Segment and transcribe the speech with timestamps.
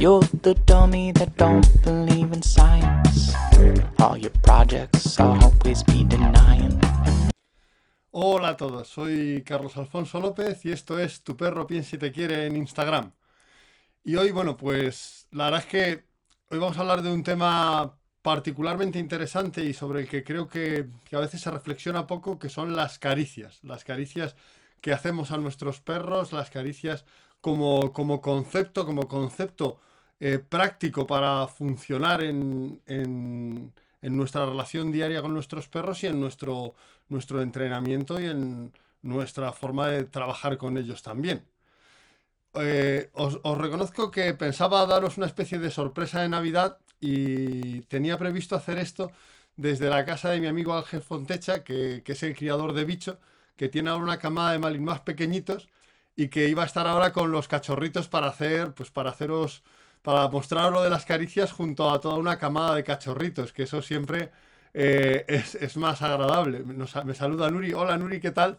[0.00, 3.34] You're the dummy that don't believe in science.
[3.98, 6.80] All your projects always be denying.
[8.10, 12.12] Hola a todos, soy Carlos Alfonso López y esto es Tu perro piensa y te
[12.12, 13.12] quiere en Instagram.
[14.04, 16.04] Y hoy, bueno, pues la verdad es que
[16.50, 20.88] hoy vamos a hablar de un tema particularmente interesante y sobre el que creo que,
[21.04, 23.60] que a veces se reflexiona poco, que son las caricias.
[23.62, 24.36] Las caricias
[24.80, 27.04] que hacemos a nuestros perros, las caricias
[27.42, 29.80] como, como concepto, como concepto
[30.20, 33.72] eh, práctico para funcionar en, en-
[34.02, 36.74] nuestra relación diaria con nuestros perros y en nuestro,
[37.08, 38.72] nuestro entrenamiento y en
[39.02, 41.44] nuestra forma de trabajar con ellos también.
[42.54, 48.18] Eh, os, os reconozco que pensaba daros una especie de sorpresa de Navidad y tenía
[48.18, 49.10] previsto hacer esto
[49.56, 53.18] desde la casa de mi amigo Ángel Fontecha, que, que es el criador de bicho,
[53.56, 55.68] que tiene ahora una camada de malin más pequeñitos
[56.16, 59.62] y que iba a estar ahora con los cachorritos para hacer, pues para haceros,
[60.02, 63.82] para mostraros lo de las caricias junto a toda una camada de cachorritos, que eso
[63.82, 64.30] siempre
[64.74, 66.60] eh, es, es más agradable.
[66.64, 67.72] Nos- me saluda Nuri.
[67.74, 68.58] Hola Nuri, ¿qué tal?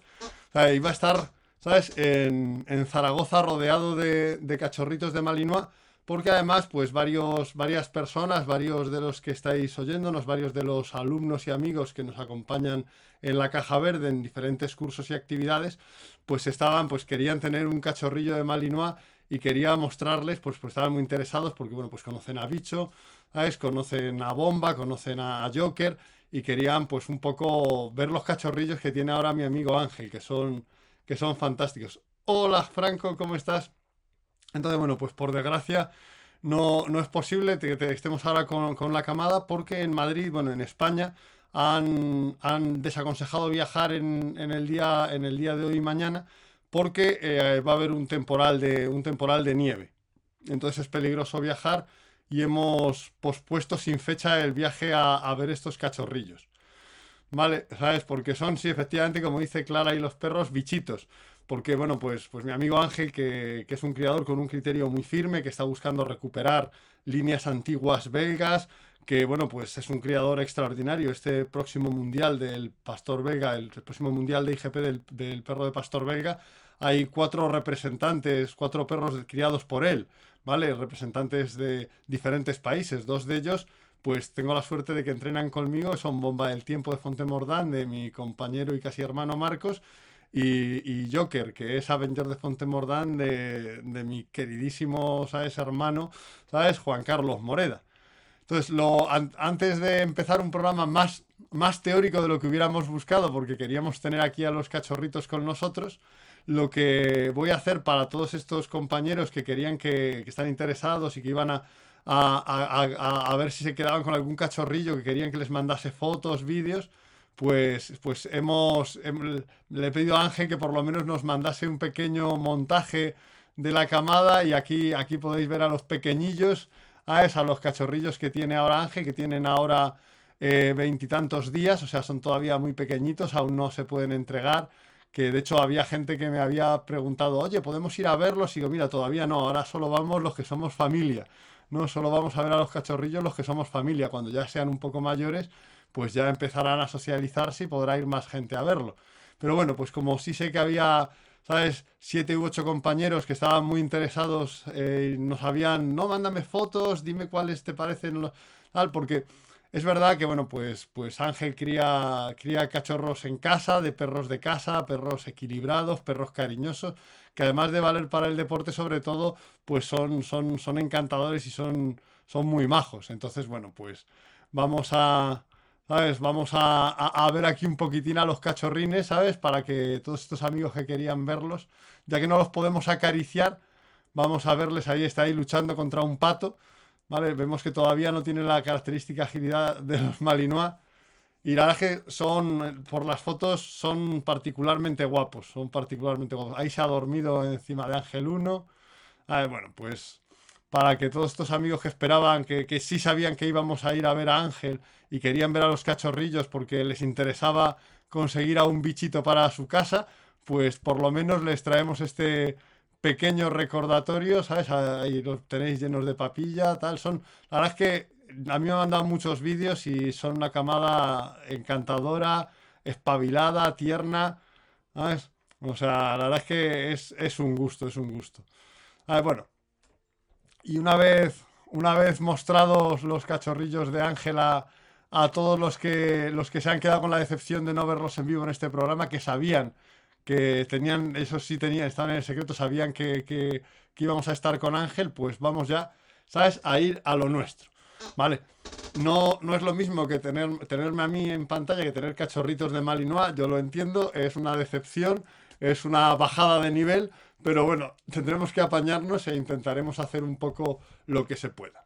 [0.74, 1.94] Iba a estar, ¿sabes?
[1.98, 5.66] En, en Zaragoza rodeado de, de cachorritos de Malinois,
[6.06, 10.96] porque además, pues varios, varias personas, varios de los que estáis oyéndonos, varios de los
[10.96, 12.86] alumnos y amigos que nos acompañan
[13.22, 15.80] en la Caja Verde en diferentes cursos y actividades,
[16.26, 18.96] pues estaban, pues querían tener un cachorrillo de Malinois
[19.30, 22.92] y quería mostrarles, pues, pues estaban muy interesados porque, bueno, pues conocen a Bicho,
[23.32, 23.58] ¿sabes?
[23.58, 25.98] Conocen a Bomba, conocen a Joker
[26.32, 30.20] y querían, pues, un poco ver los cachorrillos que tiene ahora mi amigo Ángel, que
[30.20, 30.66] son,
[31.06, 32.02] que son fantásticos.
[32.26, 33.72] Hola, Franco, ¿cómo estás?
[34.54, 35.92] Entonces, bueno, pues por desgracia
[36.42, 40.32] no, no es posible que te- estemos ahora con, con la camada porque en Madrid,
[40.32, 41.16] bueno, en España,
[41.54, 46.26] han, han desaconsejado viajar en, en el día, en el día de hoy y mañana
[46.70, 49.94] porque eh, va a haber un temporal de, un temporal de nieve.
[50.48, 51.88] Entonces es peligroso viajar
[52.30, 56.50] y hemos pospuesto sin fecha el viaje a, a ver estos cachorrillos.
[57.32, 58.04] Vale, ¿sabes?
[58.06, 61.08] Porque son, sí, efectivamente, como dice Clara y los perros, bichitos.
[61.48, 64.90] Porque, bueno, pues, pues mi amigo Ángel, que, que es un criador con un criterio
[64.90, 66.72] muy firme, que está buscando recuperar
[67.06, 68.70] líneas antiguas belgas,
[69.06, 71.12] que, bueno, pues es un criador extraordinario.
[71.12, 75.72] Este próximo mundial del pastor belga, el próximo mundial de IGP del, del perro de
[75.72, 76.40] pastor belga,
[76.80, 80.08] hay cuatro representantes, cuatro perros criados por él,
[80.46, 80.74] ¿vale?
[80.74, 83.06] Representantes de diferentes países.
[83.06, 83.68] Dos de ellos
[84.04, 87.86] pues tengo la suerte de que entrenan conmigo, son Bomba del Tiempo de Fontemordán, de
[87.86, 89.82] mi compañero y casi hermano Marcos,
[90.34, 96.12] y, Joker, que es Avenger de Fontemordán, de, de mi queridísimo, ¿sabes?, hermano,
[96.50, 97.84] ¿sabes?, Juan Carlos Moreda.
[98.42, 102.88] Entonces, lo, an- antes de empezar un programa más, más teórico de lo que hubiéramos
[102.88, 106.00] buscado, porque queríamos tener aquí a los cachorritos con nosotros,
[106.46, 111.16] lo que voy a hacer para todos estos compañeros que querían que, que están interesados
[111.18, 111.64] y que iban a,
[112.06, 115.50] a, a- a- a ver si se quedaban con algún cachorrillo, que querían que les
[115.50, 116.90] mandase fotos, vídeos,
[117.36, 121.68] pues, pues hemos, hem- le he pedido a Ángel que por lo menos nos mandase
[121.68, 123.16] un pequeño montaje
[123.56, 126.70] de la camada y aquí, aquí podéis ver a los pequeñillos,
[127.06, 129.96] a, es, a los cachorrillos que tiene ahora Ángel, que tienen ahora
[130.40, 134.70] eh, veintitantos días, o sea, son todavía muy pequeñitos, aún no se pueden entregar.
[135.12, 138.58] Que de hecho había gente que me había preguntado, oye, ¿podemos ir a verlos?
[138.58, 141.28] Y digo, mira, todavía no, ahora solo vamos los que somos familia.
[141.70, 144.10] No, solo vamos a ver a los cachorrillos los que somos familia.
[144.10, 145.50] Cuando ya sean un poco mayores,
[145.94, 148.98] pues ya empezarán a socializarse y podrá ir más gente a verlo.
[149.40, 151.10] Pero bueno, pues como sí sé que había,
[151.44, 151.86] ¿sabes?
[152.00, 157.30] Siete u ocho compañeros que estaban muy interesados, eh, nos habían, no, mándame fotos, dime
[157.30, 158.32] cuáles te parecen,
[158.72, 159.26] tal, porque
[159.72, 164.40] es verdad que, bueno, pues, pues Ángel cría, cría cachorros en casa, de perros de
[164.40, 166.96] casa, perros equilibrados, perros cariñosos,
[167.34, 171.52] que además de valer para el deporte, sobre todo, pues son, son, son encantadores y
[171.52, 173.10] son, son muy majos.
[173.10, 174.06] Entonces, bueno, pues
[174.52, 175.44] vamos a,
[175.88, 176.20] ¿sabes?
[176.20, 179.38] Vamos a, a- a ver aquí un poquitín a los cachorrines, ¿sabes?
[179.38, 181.70] Para que todos estos amigos que querían verlos,
[182.06, 183.60] ya que no los podemos acariciar,
[184.14, 186.58] vamos a verles ahí, está ahí luchando contra un pato,
[187.10, 187.34] ¿vale?
[187.34, 190.74] Vemos que todavía no tiene la característica agilidad de los Malinois.
[191.44, 196.58] Y la verdad que son, por las fotos, son particularmente guapos, son particularmente guapos.
[196.58, 198.68] Ahí se ha dormido encima de Ángel uno
[199.28, 200.23] Ah, bueno, pues
[200.74, 204.08] para que todos estos amigos que esperaban, que, que sí sabían que íbamos a ir
[204.08, 204.82] a ver a Ángel
[205.12, 207.78] y querían ver a los cachorrillos porque les interesaba
[208.10, 210.08] conseguir a un bichito para su casa,
[210.44, 212.58] pues por lo menos les traemos este
[213.02, 214.70] pequeño recordatorio, ¿sabes?
[214.72, 216.98] Ahí los tenéis llenos de papilla, tal.
[217.00, 217.22] Son,
[217.52, 221.38] la verdad es que a mí me han mandado muchos vídeos y son una camada
[221.50, 222.50] encantadora,
[222.84, 224.42] espabilada, tierna,
[224.94, 225.32] ¿sabes?
[225.62, 228.44] O sea, la verdad es que es, es un gusto, es un gusto.
[229.08, 229.48] A ver, bueno,
[230.64, 234.68] Y una vez, una vez mostrados los cachorrillos de Ángela
[235.12, 238.18] a todos los que, los que se han quedado con la decepción de no verlos
[238.18, 239.74] en vivo en este programa, que sabían
[240.24, 243.62] que tenían, eso sí tenían, estaban en el secreto, sabían que, que,
[243.98, 245.94] íbamos a estar con Ángel, pues vamos ya,
[246.28, 246.60] ¿sabes?
[246.64, 247.70] A ir a lo nuestro.
[248.18, 248.42] ¿Vale?
[249.00, 252.72] No, no es lo mismo que tener, tenerme a mí en pantalla que tener cachorritos
[252.72, 255.24] de Malinois, yo lo entiendo, es una decepción,
[255.60, 257.12] es una bajada de nivel,
[257.44, 261.86] pero bueno, tendremos que apañarnos e intentaremos hacer un poco lo que se pueda.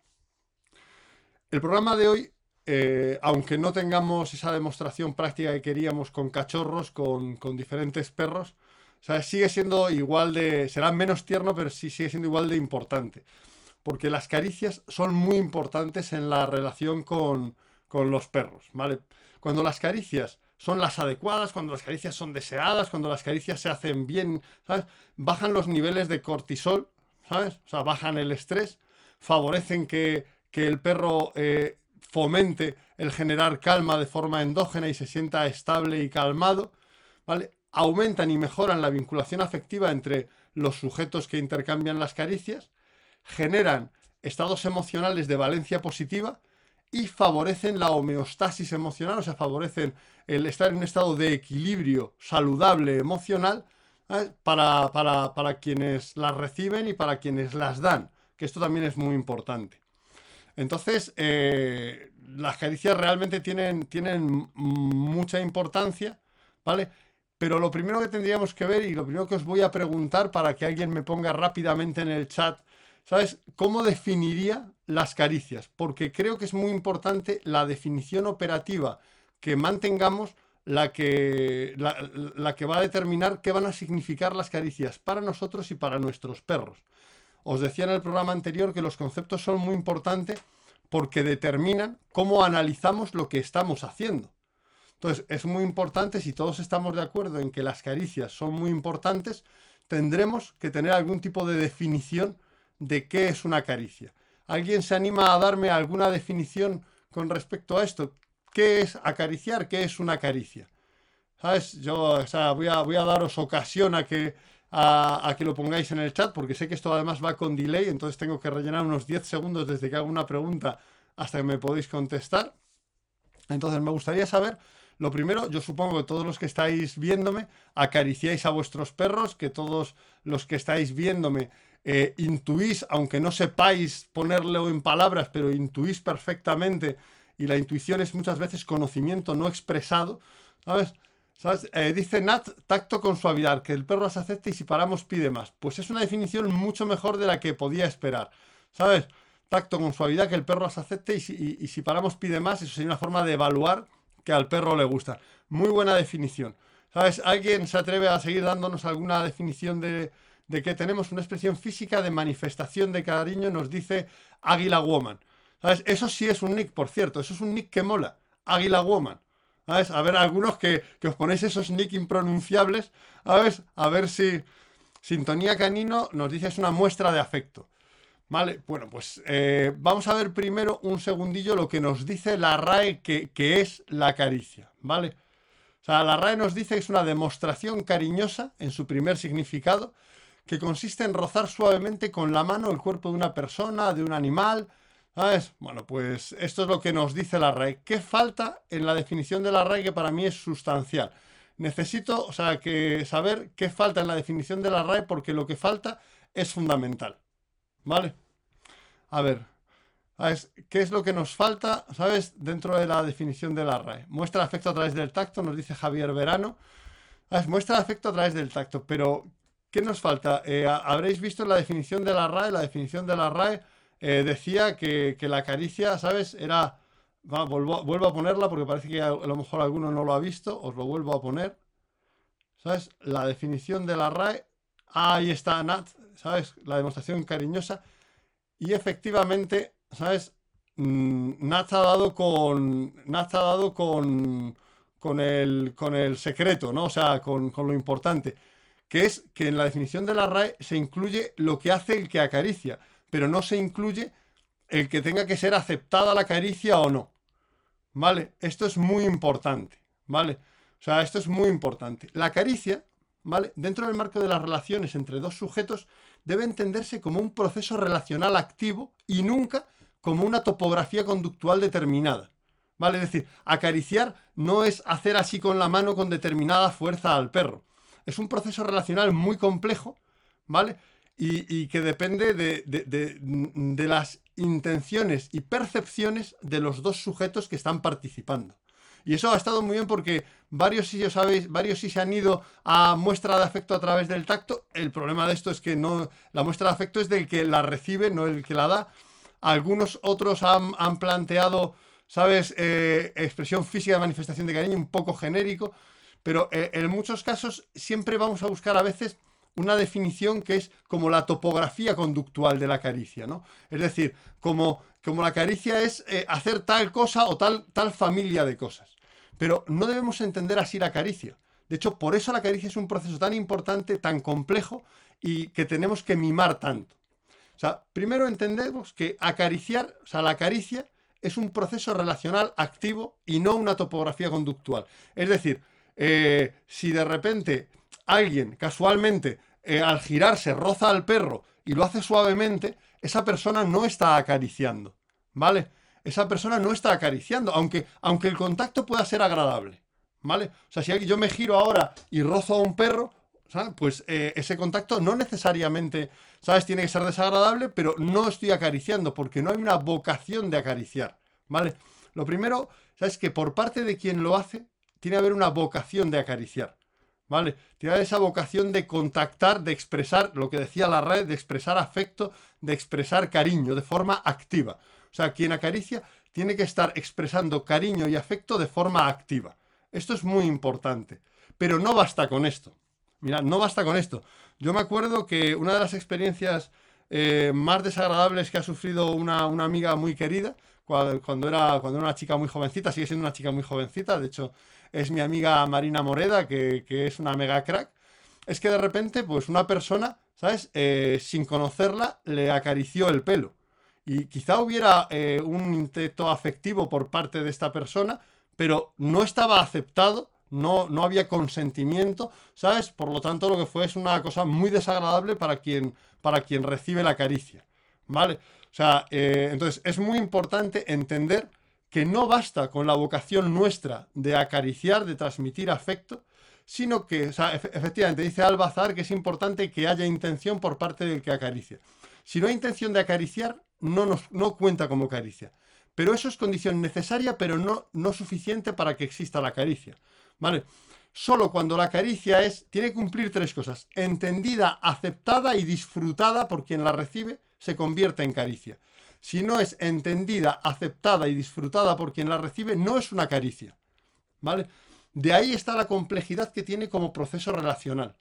[1.50, 2.32] El programa de hoy,
[2.66, 8.56] eh, aunque no tengamos esa demostración práctica que queríamos con cachorros, con, con diferentes perros,
[9.22, 10.68] sigue siendo igual de.
[10.70, 13.24] será menos tierno, pero sí sigue siendo igual de importante
[13.88, 17.56] porque las caricias son muy importantes en la relación con,
[17.88, 19.00] con los perros, ¿vale?
[19.40, 23.70] Cuando las caricias son las adecuadas, cuando las caricias son deseadas, cuando las caricias se
[23.70, 24.86] hacen bien, ¿sabes?
[25.16, 26.90] Bajan los niveles de cortisol,
[27.30, 27.60] ¿sabes?
[27.66, 28.80] O sea, bajan el estrés,
[29.20, 35.08] favorecen que, que el perro eh, fomente el generar calma de forma endógena y se
[35.08, 36.72] sienta estable y calmado,
[37.26, 37.52] ¿vale?
[37.72, 42.72] Aumentan y mejoran la vinculación afectiva entre los sujetos que intercambian las caricias
[43.28, 46.40] generan estados emocionales de valencia positiva
[46.90, 49.94] y favorecen la homeostasis emocional, o sea, favorecen
[50.28, 53.66] el estar en un estado de equilibrio saludable emocional
[54.10, 54.32] ¿eh?
[54.44, 58.98] para, para, para, quienes las reciben y para quienes las dan, que esto también es
[58.98, 59.82] muy importante.
[60.56, 66.20] Entonces, eh, las caricias realmente tienen, tienen mucha importancia,
[66.66, 66.90] ¿vale?
[67.38, 70.32] Pero lo primero que tendríamos que ver y lo primero que os voy a preguntar
[70.32, 72.60] para que alguien me ponga rápidamente en el chat
[73.08, 73.40] ¿Sabes?
[73.56, 75.70] ¿Cómo definiría las caricias?
[75.74, 79.00] Porque creo que es muy importante la definición operativa
[79.40, 80.36] que mantengamos,
[80.66, 85.72] la que, la, que va a determinar qué van a significar las caricias para nosotros
[85.72, 86.78] y para nuestros perros.
[87.44, 90.42] Os decía en el programa anterior que los conceptos son muy importantes
[90.90, 94.30] porque determinan cómo analizamos lo que estamos haciendo.
[94.96, 98.70] Entonces, es muy importante, si todos estamos de acuerdo en que las caricias son muy
[98.72, 99.44] importantes,
[99.88, 102.38] tendremos que tener algún tipo de definición
[102.80, 104.14] de qué es una caricia.
[104.48, 108.16] ¿Alguien se anima a darme alguna definición con respecto a esto?
[108.58, 109.68] ¿Qué es acariciar?
[109.68, 110.68] ¿Qué es una caricia?
[111.40, 111.74] ¿Sabes?
[111.74, 112.26] Yo
[112.56, 114.34] voy a daros ocasión a que,
[114.72, 117.88] a, que lo pongáis en el chat, porque sé que esto además va con delay,
[117.88, 120.80] entonces tengo que rellenar unos 10 segundos desde que hago una pregunta
[121.18, 122.56] hasta que me podéis contestar.
[123.48, 124.58] Entonces me gustaría saber,
[124.98, 127.46] lo primero, yo supongo que todos los que estáis viéndome
[127.76, 129.94] acariciáis a vuestros perros, que todos
[130.24, 131.52] los que estáis viéndome
[131.84, 136.98] eh, intuís, aunque no sepáis ponerlo en palabras, pero intuís perfectamente,
[137.38, 140.20] y la intuición es muchas veces conocimiento no expresado,
[140.64, 140.94] ¿sabes?
[141.74, 145.30] Eh, dice Nat, tacto con suavidad, que el perro se acepte y si paramos pide
[145.30, 145.54] más.
[145.60, 148.32] Pues es una definición mucho mejor de la que podía esperar,
[148.72, 149.08] ¿sabes?
[149.50, 152.62] Tacto con suavidad, que el perro se acepte y si, y si paramos pide más,
[152.62, 153.86] eso sería una forma de evaluar
[154.24, 155.20] que al perro le gusta.
[155.50, 156.56] Muy buena definición.
[156.94, 157.22] ¿Sabes?
[157.24, 160.12] ¿Alguien se atreve a seguir dándonos alguna definición de,
[160.48, 164.08] de que tenemos una expresión física de manifestación de cariño, nos dice
[164.42, 165.20] Águila Woman.
[165.62, 165.84] ¿Sabes?
[165.86, 168.18] Eso sí es un nick, por cierto, eso es un nick que mola.
[168.46, 169.20] Águila Woman.
[169.66, 169.92] ¿Sabes?
[169.92, 172.92] A ver, algunos que, os ponéis esos nick impronunciables,
[173.26, 173.64] ¿sabes?
[173.76, 174.42] A ver si
[175.02, 177.68] Sintonía Canino nos dice es una muestra de afecto.
[178.30, 182.58] Vale, bueno, pues eh, vamos a ver primero un segundillo lo que nos dice la
[182.58, 185.16] RAE que, que es la caricia, ¿vale?
[185.82, 189.94] O sea, la RAE nos dice que es una demostración cariñosa en su primer significado,
[190.46, 194.14] que consiste en rozar suavemente con la mano el cuerpo de una persona, de un
[194.14, 194.68] animal.
[195.18, 195.56] ¿Sabes?
[195.58, 197.82] Bueno, pues esto es lo que nos dice la RAE.
[197.84, 201.12] ¿Qué falta en la definición de la RAE que para mí es sustancial?
[201.58, 202.60] Necesito, o sea,
[203.04, 206.00] saber qué falta en la definición de la RAE porque lo que falta
[206.36, 207.18] es fundamental.
[207.84, 208.14] ¿Vale?
[209.10, 209.44] A ver.
[210.70, 214.06] ¿qué es lo que nos falta, sabes, dentro de la definición de la RAE?
[214.10, 216.58] Muestra afecto a través del tacto, nos dice Javier Verano.
[217.28, 217.48] ¿Sabes?
[217.48, 219.26] Muestra afecto a través del tacto, pero
[219.72, 220.44] ¿Qué nos falta?
[220.46, 222.52] Eh, habréis visto la definición de la RAE.
[222.52, 223.62] La definición de la RAE
[224.00, 226.34] eh, decía que, la caricia, ¿sabes?
[226.36, 226.80] Era.
[227.24, 230.60] vuelvo, a ponerla porque parece que a, lo mejor alguno no lo ha visto.
[230.62, 231.58] Os lo vuelvo a poner.
[232.58, 232.90] ¿Sabes?
[233.02, 234.46] La definición de la RAE.
[234.88, 236.56] ahí está Nat, ¿sabes?
[236.66, 237.84] La demostración cariñosa.
[238.60, 240.34] Y efectivamente, ¿sabes?
[240.78, 242.94] Mm, Nat ha dado con.
[243.06, 244.58] Nat ha dado con.
[245.00, 246.86] Con el, con el secreto, ¿no?
[246.86, 248.36] O sea, con, con lo importante
[248.88, 252.08] que es que en la definición de la RAE se incluye lo que hace el
[252.10, 254.12] que acaricia, pero no se incluye
[254.68, 257.12] el que tenga que ser aceptada la caricia o no.
[257.94, 258.34] ¿Vale?
[258.40, 260.34] Esto es muy importante, ¿vale?
[260.80, 262.10] O sea, esto es muy importante.
[262.14, 262.86] La caricia,
[263.24, 263.54] ¿vale?
[263.56, 265.88] Dentro del marco de las relaciones entre dos sujetos,
[266.24, 269.66] debe entenderse como un proceso relacional activo y nunca
[270.02, 272.32] como una topografía conductual determinada.
[272.78, 273.00] ¿Vale?
[273.00, 277.66] Es decir, acariciar no es hacer así con la mano con determinada fuerza al perro.
[278.06, 279.98] Es un proceso relacional muy complejo,
[280.46, 280.78] ¿vale?
[281.20, 287.82] Y, que depende de, de, las intenciones y percepciones de los dos sujetos que están
[287.82, 288.56] participando.
[289.04, 292.44] Y eso ha estado muy bien porque varios sí, sabéis, varios sí se han ido
[292.64, 294.66] a muestra de afecto a través del tacto.
[294.74, 297.64] El problema de esto es que no, la muestra de afecto es del que la
[297.64, 298.88] recibe, no el que la da.
[299.42, 301.74] Algunos otros han, han planteado
[302.08, 302.54] ¿sabes?
[302.58, 305.74] Eh, expresión física de manifestación de cariño, un poco genérico,
[306.24, 309.18] pero eh, en muchos casos siempre vamos a buscar a veces
[309.58, 313.44] una definición que es como la topografía conductual de la caricia, ¿no?
[313.70, 318.46] Es decir, como, como la caricia es eh, hacer tal cosa o tal, tal familia
[318.46, 318.96] de cosas.
[319.38, 321.38] Pero no debemos entender así la caricia.
[321.68, 324.84] De hecho, por eso la caricia es un proceso tan importante, tan complejo
[325.20, 326.96] y que tenemos que mimar tanto.
[327.56, 330.88] O sea, primero entendemos que acariciar, o sea, la caricia
[331.22, 334.86] es un proceso relacional activo y no una topografía conductual.
[335.16, 335.62] Es decir,
[335.96, 337.70] eh, si de repente
[338.06, 343.86] alguien casualmente eh, al girarse roza al perro y lo hace suavemente, esa persona no
[343.86, 344.96] está acariciando,
[345.34, 345.70] ¿vale?
[346.04, 349.84] Esa persona no está acariciando, aunque, aunque el contacto pueda ser agradable,
[350.22, 350.46] ¿vale?
[350.46, 353.12] O sea, si yo me giro ahora y rozo a un perro,
[353.76, 356.10] pues eh, ese contacto no necesariamente,
[356.42, 356.66] ¿sabes?
[356.66, 361.20] Tiene que ser desagradable, pero no estoy acariciando porque no hay una vocación de acariciar,
[361.48, 361.76] ¿vale?
[362.14, 363.18] Lo primero, ¿sabes?
[363.18, 364.66] Que por parte de quien lo hace,
[365.00, 366.78] tiene que haber una vocación de acariciar,
[367.28, 367.56] ¿vale?
[367.84, 372.32] Haber esa vocación de contactar, de expresar, lo que decía la red, de expresar afecto,
[372.62, 374.80] de expresar cariño de forma activa.
[375.12, 379.56] O sea, quien acaricia tiene que estar expresando cariño y afecto de forma activa.
[379.92, 381.20] Esto es muy importante.
[381.58, 382.76] Pero no basta con esto.
[383.22, 384.22] Mira, no basta con esto.
[384.60, 386.72] Yo me acuerdo que una de las experiencias
[387.10, 390.56] eh, más desagradables que ha sufrido una, amiga muy querida,
[390.86, 394.28] cuando, era, cuando era una chica muy jovencita, sigue siendo una chica muy jovencita, de
[394.28, 394.54] hecho
[394.92, 397.92] es mi amiga Marina Moreda, que, es una mega crack,
[398.46, 400.70] es que de repente, pues una persona, ¿sabes?
[400.74, 403.54] Eh, sin conocerla, le acarició el pelo.
[404.06, 408.22] Y quizá hubiera eh, un intento afectivo por parte de esta persona,
[408.56, 412.90] pero no estaba aceptado no, no había consentimiento, ¿sabes?
[412.90, 416.64] Por lo tanto, lo que fue es una cosa muy desagradable para quien, para quien
[416.64, 417.66] recibe la caricia,
[418.08, 418.36] ¿vale?
[418.36, 421.50] O sea, eh, entonces es muy importante entender
[421.90, 426.26] que no basta con la vocación nuestra de acariciar, de transmitir afecto,
[426.66, 431.32] sino que, efectivamente, dice Albazar que es importante que haya intención por parte del que
[431.32, 431.80] acaricia.
[432.24, 435.54] Si no hay intención de acariciar, no, no cuenta como caricia.
[435.96, 439.96] Pero eso es condición necesaria, pero no, no suficiente para que exista la caricia.
[440.40, 440.66] ¿vale?
[441.14, 443.88] Solo cuando la caricia es, tiene que cumplir tres cosas.
[443.96, 448.78] Entendida, aceptada y disfrutada por quien la recibe, se convierte en caricia.
[449.20, 453.78] Si no es entendida, aceptada y disfrutada por quien la recibe, no es una caricia.
[454.42, 454.68] ¿Vale?
[455.14, 458.16] De ahí está la complejidad que tiene como proceso relacional.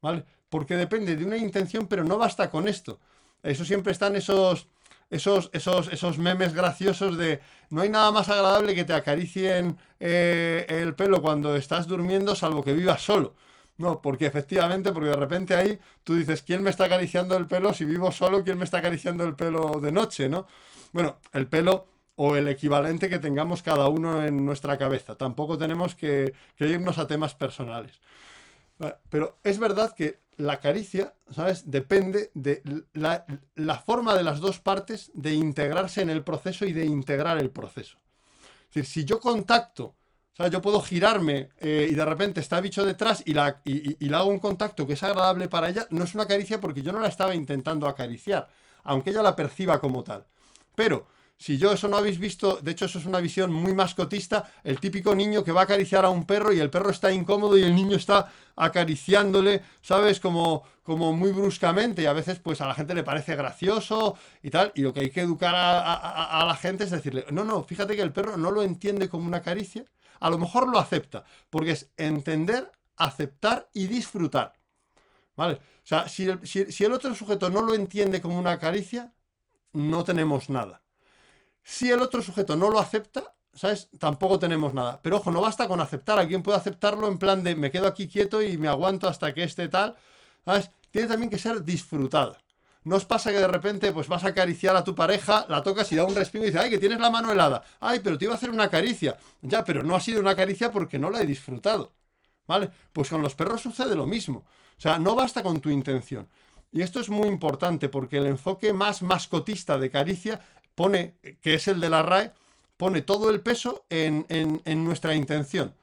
[0.00, 0.24] ¿Vale?
[0.48, 3.00] Porque depende de una intención, pero no basta con esto.
[3.42, 4.68] Eso siempre están esos,
[5.10, 7.40] esos, esos, esos memes graciosos de
[7.70, 12.64] no hay nada más agradable que te acaricien eh, el pelo cuando estás durmiendo, salvo
[12.64, 13.34] que vivas solo.
[13.76, 17.74] No, porque efectivamente, porque de repente ahí tú dices, ¿quién me está acariciando el pelo?
[17.74, 20.28] Si vivo solo, ¿quién me está acariciando el pelo de noche?
[20.28, 20.46] ¿no?
[20.92, 25.16] Bueno, el pelo o el equivalente que tengamos cada uno en nuestra cabeza.
[25.16, 28.00] Tampoco tenemos que irnos a temas personales.
[29.08, 31.70] Pero es verdad que la caricia, ¿sabes?
[31.70, 32.62] Depende de
[32.92, 37.50] la, forma de las dos partes de integrarse en el proceso y de integrar el
[37.50, 37.98] proceso.
[38.68, 39.94] Es decir, si yo contacto,
[40.34, 44.04] o sea, yo puedo girarme eh, y de repente está bicho detrás y, la, y,
[44.04, 46.90] le hago un contacto que es agradable para ella, no es una caricia porque yo
[46.90, 48.48] no la estaba intentando acariciar,
[48.82, 50.26] aunque ella la perciba como tal.
[50.74, 54.50] Pero si yo eso no habéis visto, de hecho eso es una visión muy mascotista,
[54.64, 57.56] el típico niño que va a acariciar a un perro y el perro está incómodo
[57.56, 60.18] y el niño está acariciándole, ¿sabes?
[60.18, 64.50] Como, como muy bruscamente y a veces pues a la gente le parece gracioso y
[64.50, 67.94] tal, y lo que hay que educar a, la gente es decirle, no, no, fíjate
[67.94, 69.84] que el perro no lo entiende como una caricia,
[70.20, 74.54] a lo mejor lo acepta, porque es entender, aceptar y disfrutar.
[75.36, 75.54] ¿Vale?
[75.54, 76.24] O sea, si
[76.84, 79.12] el otro sujeto no lo entiende como una caricia,
[79.72, 80.82] no tenemos nada.
[81.62, 83.88] Si el otro sujeto no lo acepta, ¿sabes?
[83.98, 85.00] Tampoco tenemos nada.
[85.02, 86.18] Pero ojo, no basta con aceptar.
[86.18, 89.42] Alguien puede aceptarlo en plan de me quedo aquí quieto y me aguanto hasta que
[89.42, 89.96] esté tal.
[90.44, 90.70] ¿Sabes?
[90.90, 92.38] Tiene también que ser disfrutada.
[92.84, 95.90] No os pasa que de repente pues vas a acariciar a tu pareja, la tocas
[95.92, 97.64] y da un respiro y dice, ay, que tienes la mano helada.
[97.80, 99.16] Ay, pero te iba a hacer una caricia.
[99.42, 101.92] Ya, pero no ha sido una caricia porque no la he disfrutado.
[102.46, 102.70] ¿Vale?
[102.92, 104.44] Pues con los perros sucede lo mismo.
[104.76, 106.28] O sea, no basta con tu intención.
[106.72, 110.40] Y esto es muy importante porque el enfoque más mascotista de caricia
[110.74, 112.32] pone, que es el de la RAE,
[112.76, 115.74] pone todo el peso en, en nuestra intención.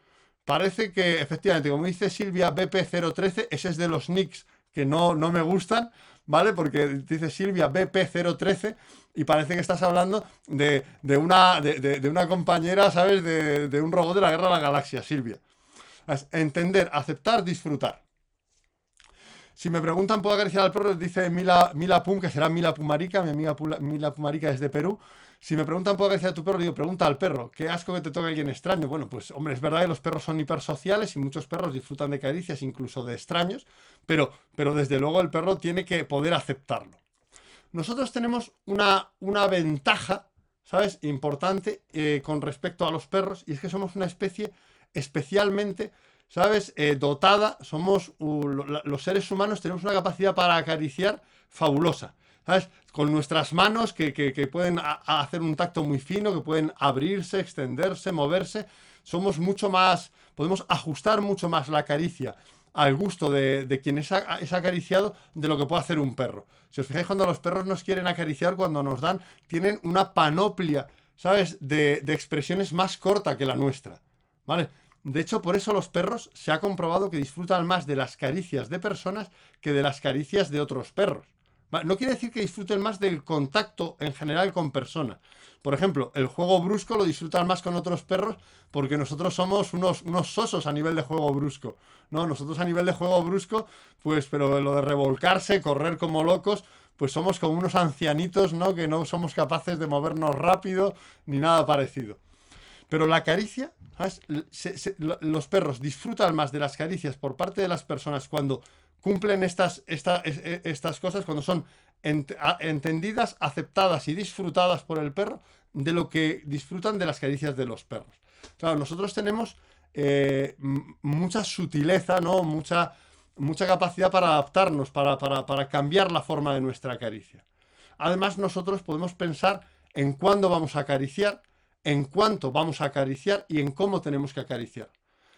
[0.46, 5.32] Parece que, efectivamente, como dice Silvia BP013, ese es de los nicks que no, no
[5.32, 5.92] me gustan,
[6.26, 6.54] ¿vale?
[6.54, 8.76] Porque dice Silvia BP013
[9.16, 10.84] y parece que estás hablando de,
[11.18, 13.24] una, de, una compañera, ¿sabes?
[13.24, 15.38] De, un robot de la Guerra de la Galaxia, Silvia.
[16.32, 18.02] entender, aceptar, disfrutar.
[19.54, 20.96] Si me preguntan, ¿puedo acariciar al perro?
[20.96, 24.98] Dice Mila, Mila Pum, que será Mila Pumarica, mi amiga Mila Pumarica es de Perú.
[25.44, 26.60] Si me preguntan, ¿puedo acariciar a tu perro?
[26.60, 27.50] Digo, pregunta al perro.
[27.50, 28.88] Qué asco que te toque alguien extraño.
[28.88, 32.20] Bueno, pues hombre, es verdad que los perros son hipersociales y muchos perros disfrutan de
[32.20, 33.66] caricias, incluso de extraños,
[34.06, 36.96] pero, pero desde luego el perro tiene que poder aceptarlo.
[37.72, 40.28] Nosotros tenemos una, una ventaja,
[40.64, 41.00] ¿sabes?
[41.02, 44.52] Importante eh, con respecto a los perros y es que somos una especie
[44.94, 45.92] especialmente
[46.32, 46.74] ¿sabes?
[46.78, 52.16] Eh, dotada, somos los seres humanos, tenemos una capacidad para acariciar fabulosa.
[52.46, 52.70] ¿Sabes?
[52.92, 58.66] Con nuestras manos que, pueden hacer un tacto muy fino, que pueden abrirse, extenderse, moverse,
[59.04, 62.36] somos mucho más, podemos ajustar mucho más la caricia
[62.74, 66.48] al gusto de, quien es, acariciado de lo que puede hacer un perro.
[66.70, 70.88] Si os fijáis, cuando los perros nos quieren acariciar, cuando nos dan, tienen una panoplia,
[71.16, 74.02] ¿sabes?, de, de expresiones más corta que la nuestra.
[74.46, 74.70] ¿Vale?
[75.04, 78.70] De hecho, por eso los perros se ha comprobado que disfrutan más de las caricias
[78.70, 79.30] de personas
[79.60, 81.26] que de las caricias de otros perros.
[81.84, 85.18] No quiere decir que disfruten más del contacto en general con personas.
[85.62, 88.36] Por ejemplo, el juego brusco lo disfrutan más con otros perros
[88.72, 91.78] porque nosotros somos unos, unos sosos a nivel de juego brusco.
[92.10, 93.68] No, nosotros a nivel de juego brusco,
[94.02, 96.64] pues, pero lo de revolcarse, correr como locos,
[96.98, 98.76] pues somos como unos ancianitos, ¿no?
[98.76, 102.18] Que no somos capaces de movernos rápido ni nada parecido.
[102.90, 103.72] Pero la caricia,
[104.98, 108.62] los perros disfrutan más de las caricias por parte de las personas cuando
[109.02, 111.66] cumplen estas, e, estas cosas, cuando son
[112.04, 115.42] entendidas, aceptadas y disfrutadas por el perro,
[115.74, 118.16] de lo que disfrutan de las caricias de los perros.
[118.58, 119.56] Claro, nosotros tenemos
[119.94, 120.56] eh,
[121.02, 122.44] mucha sutileza, ¿no?
[122.44, 122.94] Mucha,
[123.38, 127.46] mucha capacidad para adaptarnos, para, para cambiar la forma de nuestra caricia.
[127.98, 129.62] Además, nosotros podemos pensar
[129.94, 131.44] en cuándo vamos a acariciar,
[131.84, 134.90] en cuánto vamos a acariciar y en cómo tenemos que acariciar.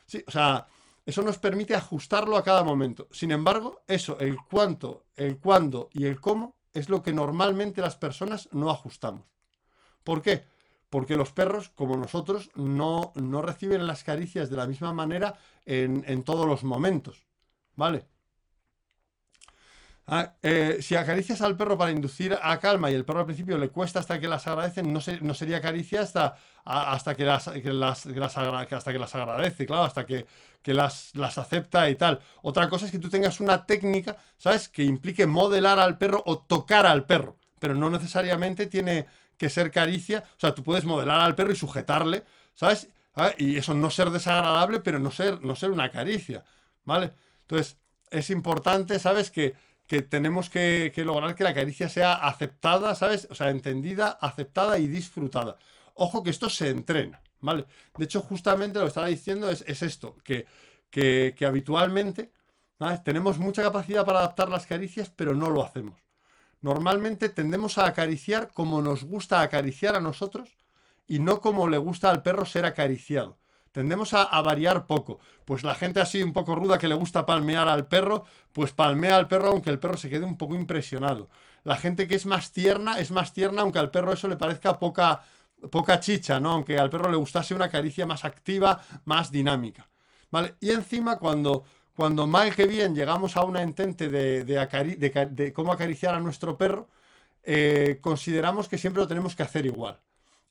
[0.06, 0.68] Sí, o sea,
[1.06, 3.08] eso nos permite ajustarlo a cada momento.
[3.12, 7.96] Sin embargo, eso, el cuánto, el cuándo y el cómo, es lo que normalmente las
[7.96, 9.26] personas no ajustamos.
[10.04, 10.46] ¿Por qué?
[10.90, 16.04] Porque los perros, como nosotros, no, no reciben las caricias de la misma manera en,
[16.08, 17.26] en todos los momentos.
[17.76, 18.06] ¿Vale?
[20.06, 23.58] Ah, eh, si acaricias al perro para inducir a calma y el perro al principio
[23.58, 26.36] le cuesta hasta que las agradecen, no, no sería caricia hasta,
[26.66, 27.64] hasta, que las, hasta
[28.92, 30.26] que las agradece, claro, hasta que,
[30.66, 32.20] las, las acepta y tal.
[32.42, 34.68] Otra cosa es que tú tengas una técnica, ¿sabes?
[34.68, 39.06] Que implique modelar al perro o tocar al perro, pero no necesariamente tiene
[39.38, 40.26] que ser caricia.
[40.36, 42.90] O sea, tú puedes modelar al perro y sujetarle, ¿sabes?
[43.16, 46.44] Ah, y eso no ser desagradable, pero no ser, no ser una caricia,
[46.84, 47.14] ¿vale?
[47.42, 47.78] Entonces,
[48.10, 49.32] es importante, ¿sabes?
[49.32, 49.54] Que
[49.88, 53.28] que tenemos que, lograr que la caricia sea aceptada, ¿sabes?
[53.30, 55.58] O sea, entendida, aceptada y disfrutada.
[55.96, 57.66] Ojo que esto se entrena, ¿vale?
[57.98, 60.46] De hecho, justamente lo que estaba diciendo es, esto, que,
[60.90, 62.32] que, habitualmente
[63.04, 66.00] tenemos mucha capacidad para adaptar las caricias, pero no lo hacemos.
[66.62, 70.58] Normalmente tendemos a acariciar como nos gusta acariciar a nosotros
[71.08, 73.38] y no como le gusta al perro ser acariciado
[73.74, 75.20] tendemos a, variar poco.
[75.44, 79.18] Pues la gente así un poco ruda que le gusta palmear al perro, pues palmea
[79.18, 81.30] al perro aunque el perro se quede un poco impresionado.
[81.66, 84.80] La gente que es más tierna, es más tierna aunque al perro eso le parezca
[84.80, 85.24] poca,
[85.72, 86.52] poca chicha, ¿no?
[86.52, 89.90] Aunque al perro le gustase una caricia más activa, más dinámica.
[90.32, 90.56] ¿Vale?
[90.62, 91.64] Y encima cuando,
[91.96, 96.90] cuando mal que bien llegamos a una entente de, de, cómo acariciar a nuestro perro,
[97.44, 100.00] eh, consideramos que siempre lo tenemos que hacer igual.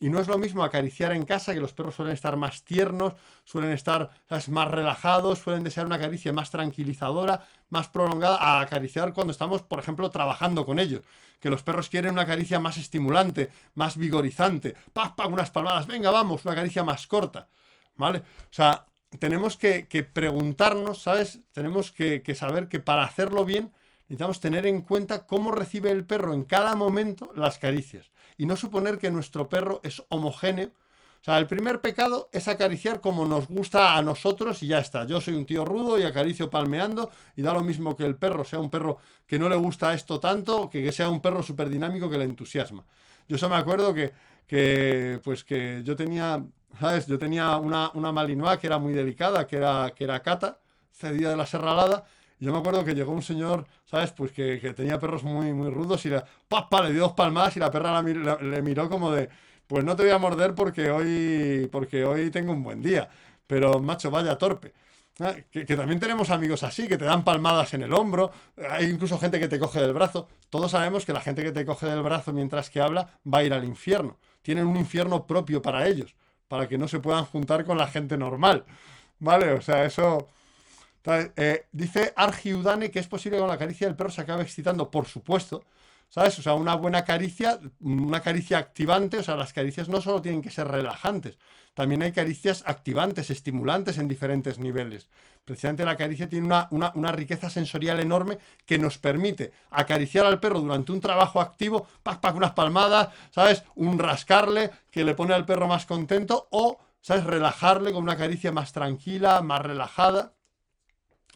[0.02, 3.12] Y no es lo mismo acariciar en casa, que los perros suelen estar más tiernos,
[3.44, 4.10] suelen estar
[4.48, 9.78] más relajados, suelen desear una caricia más tranquilizadora, más prolongada, a acariciar cuando estamos, por
[9.78, 11.02] ejemplo, trabajando con ellos.
[11.38, 14.74] Que los perros quieren una caricia más estimulante, más vigorizante.
[14.92, 15.28] ¡Pah, pah!
[15.28, 15.86] Unas palmadas.
[15.86, 17.46] Venga, vamos, una caricia más corta.
[17.94, 18.18] ¿Vale?
[18.18, 18.86] O sea,
[19.20, 21.42] tenemos que, preguntarnos, ¿sabes?
[21.52, 23.70] Tenemos que, que saber que para hacerlo bien
[24.08, 28.10] necesitamos tener en cuenta cómo recibe el perro en cada momento las caricias
[28.42, 30.66] y no suponer que nuestro perro es homogéneo.
[30.66, 35.06] O sea, el primer pecado es acariciar como nos gusta a nosotros y ya está.
[35.06, 38.42] Yo soy un tío rudo y acaricio palmeando y da lo mismo que el perro
[38.44, 42.10] sea un perro que no le gusta esto tanto que sea un perro súper dinámico
[42.10, 42.84] que le entusiasma.
[43.28, 44.12] Yo solo me acuerdo que,
[44.44, 46.44] que, pues que yo tenía,
[46.80, 47.06] ¿sabes?
[47.06, 50.58] Yo tenía una, una Malinois que era muy delicada, que era, que era Cata,
[50.90, 52.06] cedida de la serralada,
[52.42, 54.10] yo me acuerdo que llegó un señor, ¿sabes?
[54.10, 56.82] Pues que, que tenía perros muy, muy rudos y la, ¡papa!
[56.82, 59.28] le dio dos palmadas y la perra le miró como de,
[59.68, 63.08] pues no te voy a morder porque hoy, porque hoy tengo un buen día.
[63.46, 64.72] Pero, macho, vaya torpe.
[65.20, 68.32] Ah, Que, que también tenemos amigos así, que te dan palmadas en el hombro,
[68.70, 70.26] hay incluso gente que te coge del brazo.
[70.50, 73.44] Todos sabemos que la gente que te coge del brazo mientras que habla va a
[73.44, 74.18] ir al infierno.
[74.42, 76.16] Tienen un infierno propio para ellos,
[76.48, 78.64] para que no se puedan juntar con la gente normal.
[79.20, 79.52] ¿Vale?
[79.52, 80.26] O sea, eso...
[81.04, 84.90] Eh, dice Argiudane que es posible que con la caricia del perro se acabe excitando,
[84.90, 85.64] por supuesto.
[86.08, 86.38] ¿Sabes?
[86.38, 90.42] O sea, una buena caricia, una caricia activante, o sea, las caricias no solo tienen
[90.42, 91.38] que ser relajantes,
[91.72, 95.08] también hay caricias activantes, estimulantes en diferentes niveles.
[95.44, 98.36] Precisamente la caricia tiene una, una- una riqueza sensorial enorme
[98.66, 103.64] que nos permite acariciar al perro durante un trabajo activo, pac, pac, unas palmadas, ¿sabes?
[103.74, 107.24] Un rascarle que le pone al perro más contento o, ¿sabes?
[107.24, 110.34] Relajarle con una caricia más tranquila, más relajada.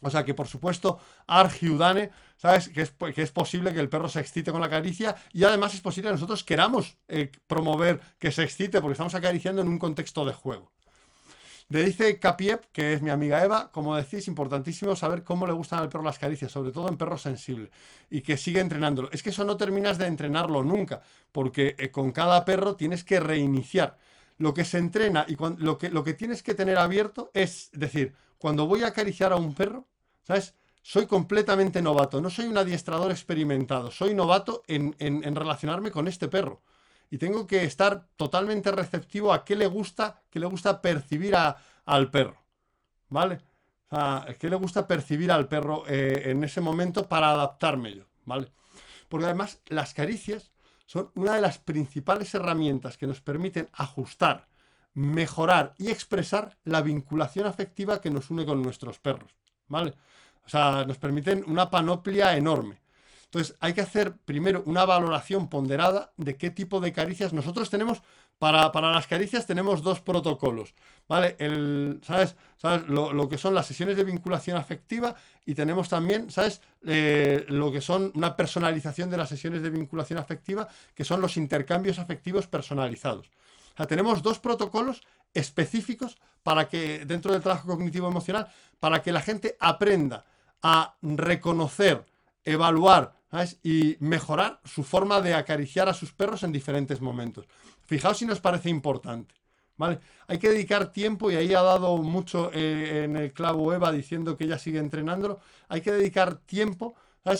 [0.03, 2.69] O sea que, por supuesto, Argiudane, ¿sabes?
[2.69, 5.73] Que es, que es posible que el perro se excite con la caricia y además
[5.73, 9.79] es posible que nosotros queramos eh, promover que se excite porque estamos acariciando en un
[9.79, 10.71] contexto de juego.
[11.69, 15.79] Le dice Capiep, que es mi amiga Eva, como decís, importantísimo saber cómo le gustan
[15.79, 17.71] al perro las caricias, sobre todo en perros sensibles,
[18.09, 19.09] y que sigue entrenándolo.
[19.11, 21.01] Es que eso no terminas de entrenarlo nunca,
[21.33, 23.97] porque eh, con cada perro tienes que reiniciar.
[24.37, 28.13] Lo que se entrena y lo, que, lo que tienes que tener abierto es decir,
[28.37, 29.87] cuando voy a acariciar a un perro,
[30.23, 30.55] ¿sabes?
[30.81, 36.27] Soy completamente novato, no soy un adiestrador experimentado, soy novato en, en- relacionarme con este
[36.29, 36.61] perro.
[37.09, 41.57] Y tengo que estar totalmente receptivo a qué le gusta, qué le gusta percibir a-
[41.85, 42.37] al perro.
[43.09, 43.39] ¿Vale?
[44.39, 48.03] Qué le gusta percibir al perro eh, en ese momento para adaptarme yo.
[48.25, 48.51] ¿Vale?
[49.09, 50.51] Porque además las caricias
[50.85, 54.47] son una de las principales herramientas que nos permiten ajustar,
[54.97, 59.31] mejorar y expresar la vinculación afectiva que nos une con nuestros perros.
[59.67, 59.93] ¿Vale?
[60.43, 62.79] O sea, nos permiten una panoplia enorme.
[63.25, 68.01] Entonces, hay que hacer primero una valoración ponderada de qué tipo de caricias nosotros tenemos.
[68.39, 70.73] Para, para las caricias tenemos dos protocolos,
[71.07, 71.35] ¿vale?
[71.39, 72.35] El, ¿Sabes?
[72.57, 72.87] ¿Sabes?
[72.87, 76.61] Lo, que son las sesiones de vinculación afectiva y tenemos también, ¿sabes?
[76.85, 81.35] Eh, lo que son una personalización de las sesiones de vinculación afectiva, que son los
[81.35, 83.29] intercambios afectivos personalizados.
[83.85, 88.47] Tenemos dos protocolos específicos para que, dentro del trabajo cognitivo emocional,
[88.79, 90.25] para que la gente aprenda
[90.63, 92.05] a reconocer,
[92.43, 93.13] evaluar
[93.61, 97.45] y mejorar su forma de acariciar a sus perros en diferentes momentos.
[97.83, 99.35] Fijaos si nos parece importante.
[99.75, 99.99] ¿Vale?
[100.25, 104.35] Hay que dedicar tiempo, y ahí ha dado mucho eh, en el clavo Eva diciendo
[104.35, 105.39] que ella sigue entrenándolo.
[105.69, 106.95] Hay que dedicar tiempo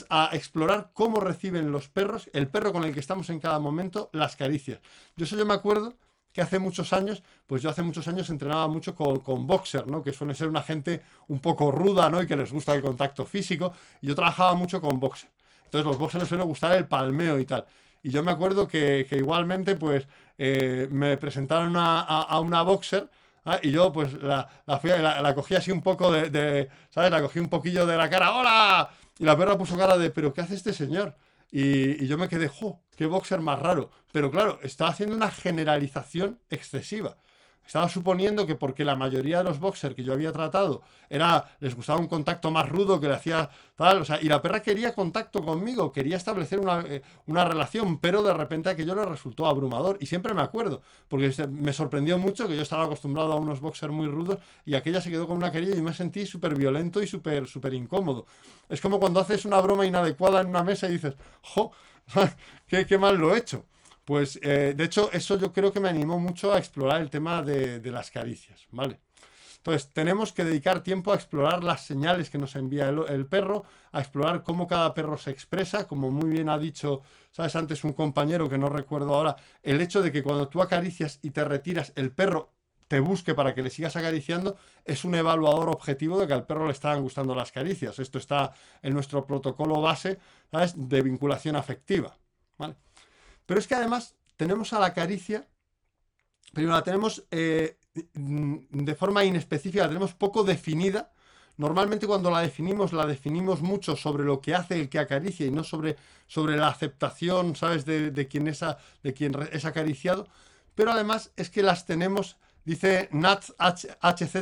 [0.09, 4.09] a explorar cómo reciben los perros, el perro con el que estamos en cada momento,
[4.13, 4.79] las caricias.
[5.15, 5.95] Yo eso yo me acuerdo
[6.37, 10.03] que hace muchos años, pues yo hace muchos años entrenaba mucho con, con boxer, ¿no?
[10.03, 12.21] Que suele ser una gente un poco ruda, ¿no?
[12.21, 13.73] Y que les gusta el contacto físico.
[14.01, 15.31] Y yo trabajaba mucho con boxer.
[15.65, 17.65] Entonces los boxers les suele gustar el palmeo y tal.
[18.03, 23.09] Y yo me acuerdo que, igualmente, pues, eh, me presentaron a, a- a una boxer
[23.45, 23.59] ¿ah?
[23.63, 27.09] y yo, pues, la, la, fui- la- la cogí así un poco de, de- ¿sabes?
[27.11, 28.89] La cogí un poquillo de la cara, ¡hola!
[29.19, 31.15] Y la perra puso cara de, ¿pero qué hace este señor?
[31.51, 32.83] Y, yo me quedé, ¡jo!
[32.95, 33.91] ¡Qué boxer más raro!
[34.11, 37.17] Pero claro, estaba haciendo una generalización excesiva.
[37.67, 41.75] Estaba suponiendo que porque la mayoría de los boxers que yo había tratado era, les
[41.75, 44.95] gustaba un contacto más rudo que le hacía tal, o sea, y la perra quería
[44.95, 49.97] contacto conmigo, quería establecer una, eh, una relación, pero de repente aquello le resultó abrumador.
[49.99, 53.91] Y siempre me acuerdo, porque me sorprendió mucho que yo estaba acostumbrado a unos boxers
[53.91, 57.07] muy rudos y aquella se quedó con una querida y me sentí súper violento y
[57.07, 58.25] súper súper incómodo.
[58.69, 61.71] Es como cuando haces una broma inadecuada en una mesa y dices, ¡jo!
[62.67, 63.65] qué, qué mal lo he hecho!
[64.07, 67.41] Pues eh, de hecho eso yo creo que me animó mucho a explorar el tema
[67.41, 69.01] de, las caricias, ¿vale?
[69.57, 73.65] Entonces tenemos que dedicar tiempo a explorar las señales que nos envía el, el perro,
[73.91, 77.91] a explorar cómo cada perro se expresa, como muy bien ha dicho, sabes, antes un
[77.91, 81.91] compañero que no recuerdo ahora, el hecho de que cuando tú acaricias y te retiras,
[81.97, 82.53] el perro
[82.87, 86.67] te busque para que le sigas acariciando, es un evaluador objetivo de que al perro
[86.67, 87.99] le están gustando las caricias.
[87.99, 90.17] Esto está en nuestro protocolo base,
[90.49, 90.75] ¿sabes?
[90.77, 92.17] De vinculación afectiva,
[92.57, 92.77] ¿vale?
[93.47, 95.47] Pero es que además tenemos a la caricia,
[96.53, 97.77] pero la tenemos eh,
[98.13, 101.11] de forma inespecífica, la tenemos poco definida.
[101.57, 105.51] Normalmente cuando la definimos, la definimos mucho sobre lo que hace el que acaricia y
[105.51, 108.27] no sobre, sobre la aceptación, ¿sabes?, de, de
[109.03, 110.27] de quien es acariciado.
[110.75, 114.33] Pero además es que las tenemos Dice Nats HZ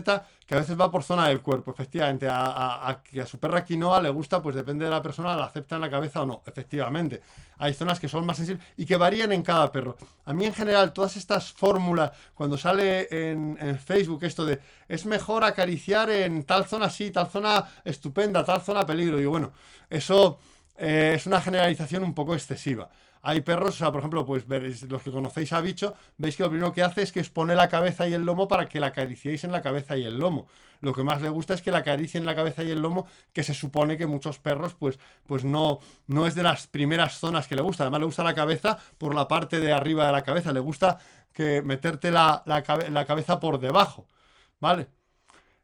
[0.47, 2.27] que a veces va por zona del cuerpo, efectivamente.
[2.27, 5.75] A, que a su perra quinoa le gusta, pues depende de la persona, la acepta
[5.75, 7.21] en la cabeza o no, efectivamente.
[7.59, 9.95] Hay zonas que son más sensibles y que varían en cada perro.
[10.25, 15.43] A mí en general, todas estas fórmulas, cuando sale en, Facebook esto de es mejor
[15.43, 19.53] acariciar en tal zona sí, tal zona estupenda, tal zona peligro, y bueno,
[19.87, 20.39] eso
[20.77, 22.89] eh, es una generalización un poco excesiva.
[23.27, 26.43] Hay perros, o sea, por ejemplo, pues veréis, los que conocéis a Bicho, veis que
[26.43, 28.79] lo primero que hace es que os pone la cabeza y el lomo para que
[28.79, 30.45] la acariciéis en la cabeza y el lomo.
[30.81, 33.07] Lo que más le gusta es que la acaricie en la cabeza y el lomo,
[33.33, 37.47] que se supone que muchos perros, pues, pues no, no es de las primeras zonas
[37.47, 37.83] que le gusta.
[37.83, 40.53] Además, le gusta la cabeza por la parte de arriba de la cabeza.
[40.53, 40.99] Le gusta
[41.33, 44.07] que meterte la, la, cabeza por debajo.
[44.59, 44.87] ¿Vale?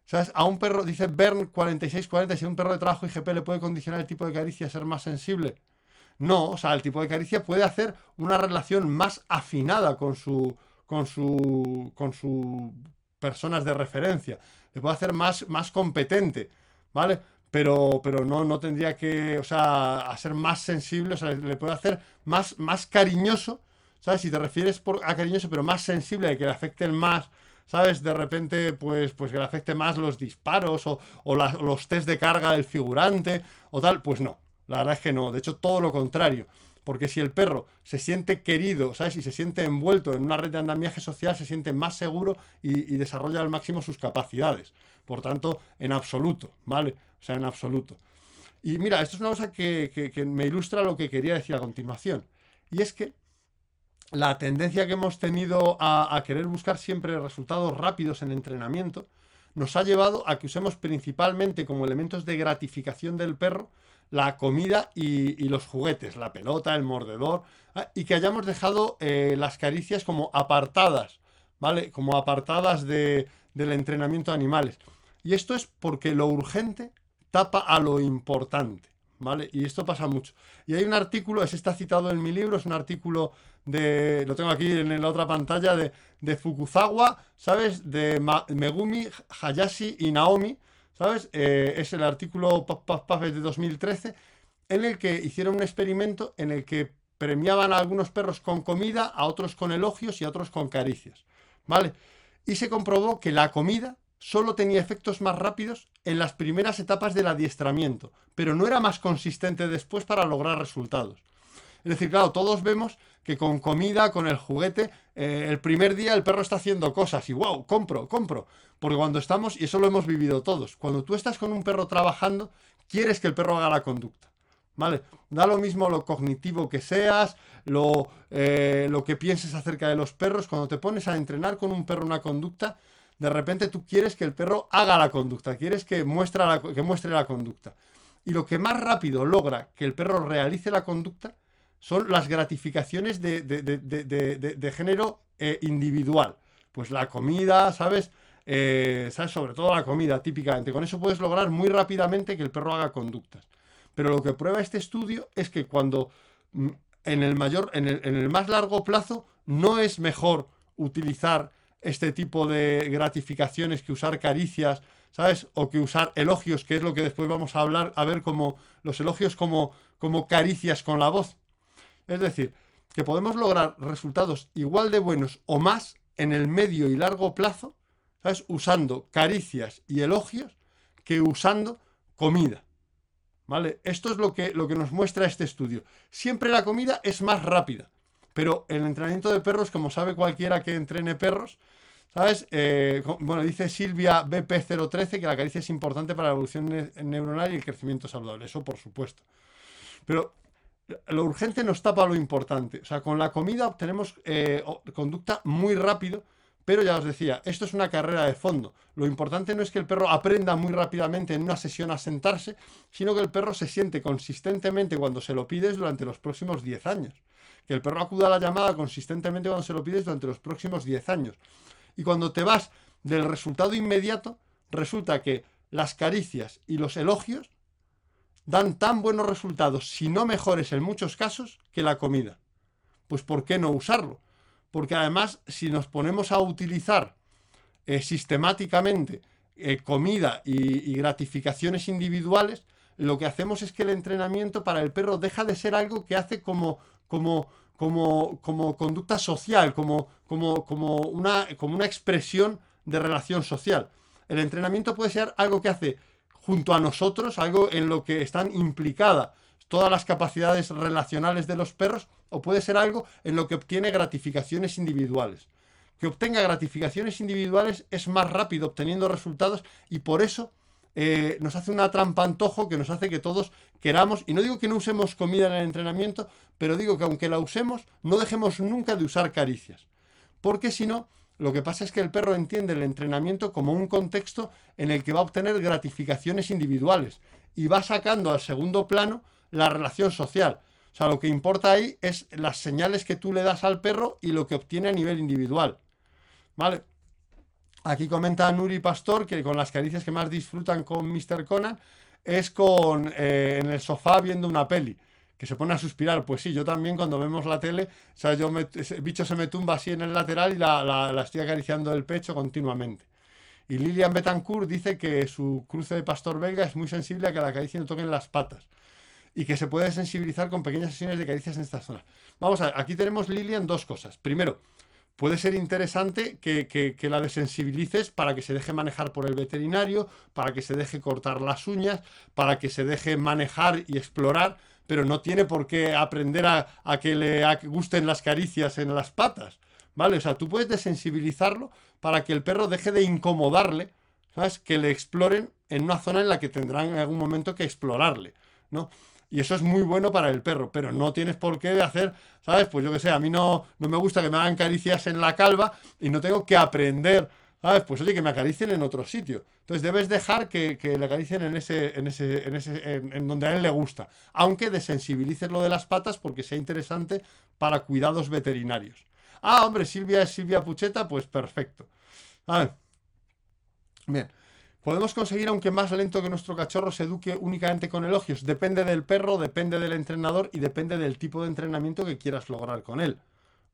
[0.06, 0.32] ¿Sabes?
[0.34, 4.00] A un perro, dice Bern 4640, si un perro de trabajo IGP le puede condicionar
[4.02, 5.56] el tipo de caricia a ser más sensible.
[6.22, 10.56] No, o sea, el tipo de caricia puede hacer una relación más afinada con su.
[10.86, 11.92] con su.
[11.96, 12.72] con su
[13.20, 14.38] personas de referencia.
[14.74, 16.50] Le puede hacer más, más competente.
[16.94, 17.20] ¿Vale?
[17.50, 19.40] Pero, pero no, no tendría que.
[19.40, 21.16] O sea, a ser más sensible.
[21.16, 23.62] O sea, le, puede hacer más, más cariñoso.
[24.00, 24.22] ¿Sabes?
[24.22, 27.30] Si te refieres por, a cariñoso, pero más sensible, de que le afecten más.
[27.66, 28.04] ¿sabes?
[28.04, 32.20] De repente, pues, pues que le afecte más los disparos o, o los test de
[32.20, 34.41] carga del figurante o tal, pues no.
[34.72, 36.48] La verdad es que no, de hecho todo lo contrario.
[36.84, 39.16] Porque si el perro se siente querido, ¿sabes?
[39.18, 42.96] Y se siente envuelto en una red de andamiaje social, se siente más seguro y,
[42.96, 44.74] desarrolla al máximo sus capacidades.
[45.06, 46.96] Por tanto, en absoluto, ¿vale?
[47.20, 47.98] O sea, en absoluto.
[48.64, 52.26] Y mira, esto es una cosa que, me ilustra lo que quería decir a continuación.
[52.72, 53.14] Y es que
[54.12, 59.08] la tendencia que hemos tenido a, a querer buscar siempre resultados rápidos en entrenamiento
[59.54, 63.70] nos ha llevado a que usemos principalmente como elementos de gratificación del perro
[64.12, 67.44] la comida y, los juguetes, la pelota, el mordedor,
[67.74, 71.20] ah, y que hayamos dejado eh, las caricias como apartadas,
[71.60, 71.92] ¿vale?
[71.92, 74.78] Como apartadas de, del entrenamiento de animales.
[75.24, 76.92] Y esto es porque lo urgente
[77.32, 79.50] tapa a lo importante, ¿vale?
[79.54, 80.34] Y esto pasa mucho.
[80.68, 83.32] Y hay un artículo, ese está citado en mi libro, es un artículo
[83.64, 87.90] de, lo tengo aquí en la otra pantalla, de, de Fukuzawa, ¿sabes?
[87.90, 88.20] De
[88.50, 89.08] Megumi,
[89.42, 90.58] Hayashi y Naomi,
[91.02, 91.30] ¿sabes?
[91.34, 94.14] Eh, es el artículo PAF de 2013
[94.70, 99.06] en el que hicieron un experimento en el que premiaban a algunos perros con comida,
[99.06, 101.26] a otros con elogios y a otros con caricias,
[101.66, 101.94] ¿vale?
[102.46, 107.16] Y se comprobó que la comida solo tenía efectos más rápidos en las primeras etapas
[107.16, 111.24] del adiestramiento, pero no era más consistente después para lograr resultados.
[111.84, 116.14] Es decir, claro, todos vemos que con comida, con el juguete, eh, el primer día
[116.14, 118.48] el perro está haciendo cosas y wow, compro, compro.
[118.80, 121.88] Porque cuando estamos, y eso lo hemos vivido todos, cuando tú estás con un perro
[121.88, 122.52] trabajando,
[122.90, 124.30] quieres que el perro haga la conducta.
[124.76, 125.04] ¿Vale?
[125.30, 130.14] Da lo mismo lo cognitivo que seas, lo, eh, lo que pienses acerca de los
[130.14, 130.48] perros.
[130.48, 132.78] Cuando te pones a entrenar con un perro una conducta,
[133.20, 137.12] de repente tú quieres que el perro haga la conducta, quieres que, muestra que muestre
[137.12, 137.76] la conducta.
[138.26, 141.36] Y lo que más rápido logra que el perro realice la conducta
[141.82, 146.38] son las gratificaciones de, género eh, individual.
[146.72, 148.12] Pues la comida, ¿sabes?
[148.46, 149.32] Eh, ¿Sabes?
[149.32, 150.72] Sobre todo la comida, típicamente.
[150.72, 153.48] Con eso puedes lograr muy rápidamente que el perro haga conductas.
[153.96, 156.12] Pero lo que prueba este estudio es que cuando
[156.54, 156.70] mm,
[157.04, 162.12] en el mayor, en el, en el más largo plazo, no es mejor utilizar este
[162.12, 165.48] tipo de gratificaciones que usar caricias, ¿sabes?
[165.56, 168.58] O que usar elogios, que es lo que después vamos a hablar, a ver como
[168.84, 171.38] los elogios como, como caricias con la voz.
[172.08, 172.54] Es decir,
[172.94, 177.76] que podemos lograr resultados igual de buenos o más en el medio y largo plazo,
[178.22, 178.44] ¿sabes?
[178.48, 180.58] Usando caricias y elogios
[181.04, 181.80] que usando
[182.16, 182.64] comida.
[183.48, 183.82] ¿Vale?
[183.84, 185.84] Esto es lo que, lo que nos muestra este estudio.
[186.10, 187.90] Siempre la comida es más rápida,
[188.34, 191.58] pero el entrenamiento de perros, como sabe cualquiera que entrene perros,
[192.14, 192.48] ¿sabes?
[192.52, 197.58] Eh, bueno, dice Silvia BP013 que la caricia es importante para la evolución neuronal y
[197.58, 198.46] el crecimiento saludable.
[198.46, 199.24] Eso por supuesto.
[200.06, 200.34] Pero
[201.08, 202.80] lo urgente nos tapa lo importante.
[202.82, 204.64] O sea, con la comida obtenemos eh,
[204.94, 206.24] conducta muy rápido,
[206.66, 208.74] pero ya os decía, esto es una carrera de fondo.
[208.96, 212.56] Lo importante no es que el perro aprenda muy rápidamente en una sesión a sentarse,
[212.92, 216.88] sino que el perro se siente consistentemente cuando se lo pides durante los próximos 10
[216.88, 217.14] años.
[217.68, 220.86] Que el perro acuda a la llamada consistentemente cuando se lo pides durante los próximos
[220.86, 221.36] 10 años.
[221.96, 222.72] Y cuando te vas
[223.04, 224.38] del resultado inmediato,
[224.70, 227.50] resulta que las caricias y los elogios
[228.46, 232.40] dan tan buenos resultados, si no mejores en muchos casos, que la comida.
[233.08, 234.20] Pues ¿por qué no usarlo?
[234.72, 237.16] Porque además, si nos ponemos a utilizar
[237.86, 239.22] eh, sistemáticamente
[239.56, 242.64] eh, comida y, gratificaciones individuales,
[242.98, 246.16] lo que hacemos es que el entrenamiento para el perro deja de ser algo que
[246.16, 253.00] hace como, como, como, como conducta social, como, como, como, una, como una expresión de
[253.00, 253.90] relación social.
[254.28, 255.98] El entrenamiento puede ser algo que hace
[256.42, 259.30] junto a nosotros, algo en lo que están implicadas
[259.72, 263.90] todas las capacidades relacionales de los perros, o puede ser algo en lo que obtiene
[263.90, 265.48] gratificaciones individuales.
[265.98, 270.52] Que obtenga gratificaciones individuales es más rápido obteniendo resultados y por eso
[270.94, 274.60] eh, nos hace una trampa antojo que nos hace que todos queramos, y no digo
[274.60, 276.28] que no usemos comida en el entrenamiento,
[276.58, 279.88] pero digo que aunque la usemos, no dejemos nunca de usar caricias.
[280.42, 281.08] Porque si no,
[281.42, 285.04] lo que pasa es que el perro entiende el entrenamiento como un contexto en el
[285.04, 287.20] que va a obtener gratificaciones individuales
[287.56, 290.60] y va sacando al segundo plano la relación social.
[290.94, 294.20] O sea, lo que importa ahí es las señales que tú le das al perro
[294.22, 295.80] y lo que obtiene a nivel individual.
[296.58, 296.84] ¿Vale?
[297.86, 301.44] Aquí comenta Nuri Pastor que con las caricias que más disfrutan con Mr.
[301.46, 301.80] Conan
[302.24, 304.96] es con eh, en el sofá viendo una peli
[305.42, 306.24] que se pone a suspirar.
[306.24, 309.48] Pues sí, yo también cuando vemos la tele, o sea, yo el bicho se me
[309.48, 313.06] tumba así en el lateral y la, la, estoy acariciando el pecho continuamente.
[313.68, 317.42] Y Lilian Betancourt dice que su cruce de pastor belga es muy sensible a que
[317.42, 318.68] la acaricia no toquen las patas
[319.34, 322.06] y que se puede sensibilizar con pequeñas sesiones de caricias en esta zona.
[322.40, 324.20] Vamos a ver, aquí tenemos Lilian dos cosas.
[324.20, 324.62] Primero,
[325.16, 330.54] puede ser interesante que, la desensibilices para que se deje manejar por el veterinario, para
[330.54, 332.02] que se deje cortar las uñas,
[332.36, 334.58] para que se deje manejar y explorar,
[334.92, 336.68] pero no tiene por qué aprender a,
[337.00, 339.58] que le gusten las caricias en las patas,
[339.96, 340.18] ¿vale?
[340.18, 343.94] O sea, tú puedes desensibilizarlo para que el perro deje de incomodarle,
[344.36, 344.60] ¿sabes?
[344.60, 348.34] Que le exploren en una zona en la que tendrán en algún momento que explorarle,
[348.70, 348.90] ¿no?
[349.30, 352.68] y eso es muy bueno para el perro, pero no tienes por qué hacer, ¿sabes?
[352.68, 355.22] Pues yo que sé, a mí no, no me gusta que me hagan caricias en
[355.22, 357.30] la calva y no tengo que aprender,
[357.62, 357.84] ¿sabes?
[357.84, 359.46] Pues oye, que me acaricien en otro sitio.
[359.62, 363.56] Entonces debes dejar que, le acaricien en ese, en ese, en ese, en, donde a
[363.56, 367.24] él le gusta, aunque desensibilices lo de las patas porque sea interesante
[367.58, 369.06] para cuidados veterinarios.
[369.42, 371.88] Ah, hombre, Silvia es Silvia Pucheta, pues perfecto.
[372.48, 372.74] ver.
[374.08, 374.28] Bien.
[374.84, 378.44] Podemos conseguir, aunque más lento que nuestro cachorro, se eduque únicamente con elogios.
[378.44, 382.82] Depende del perro, depende del entrenador y depende del tipo de entrenamiento que quieras lograr
[382.82, 383.20] con él.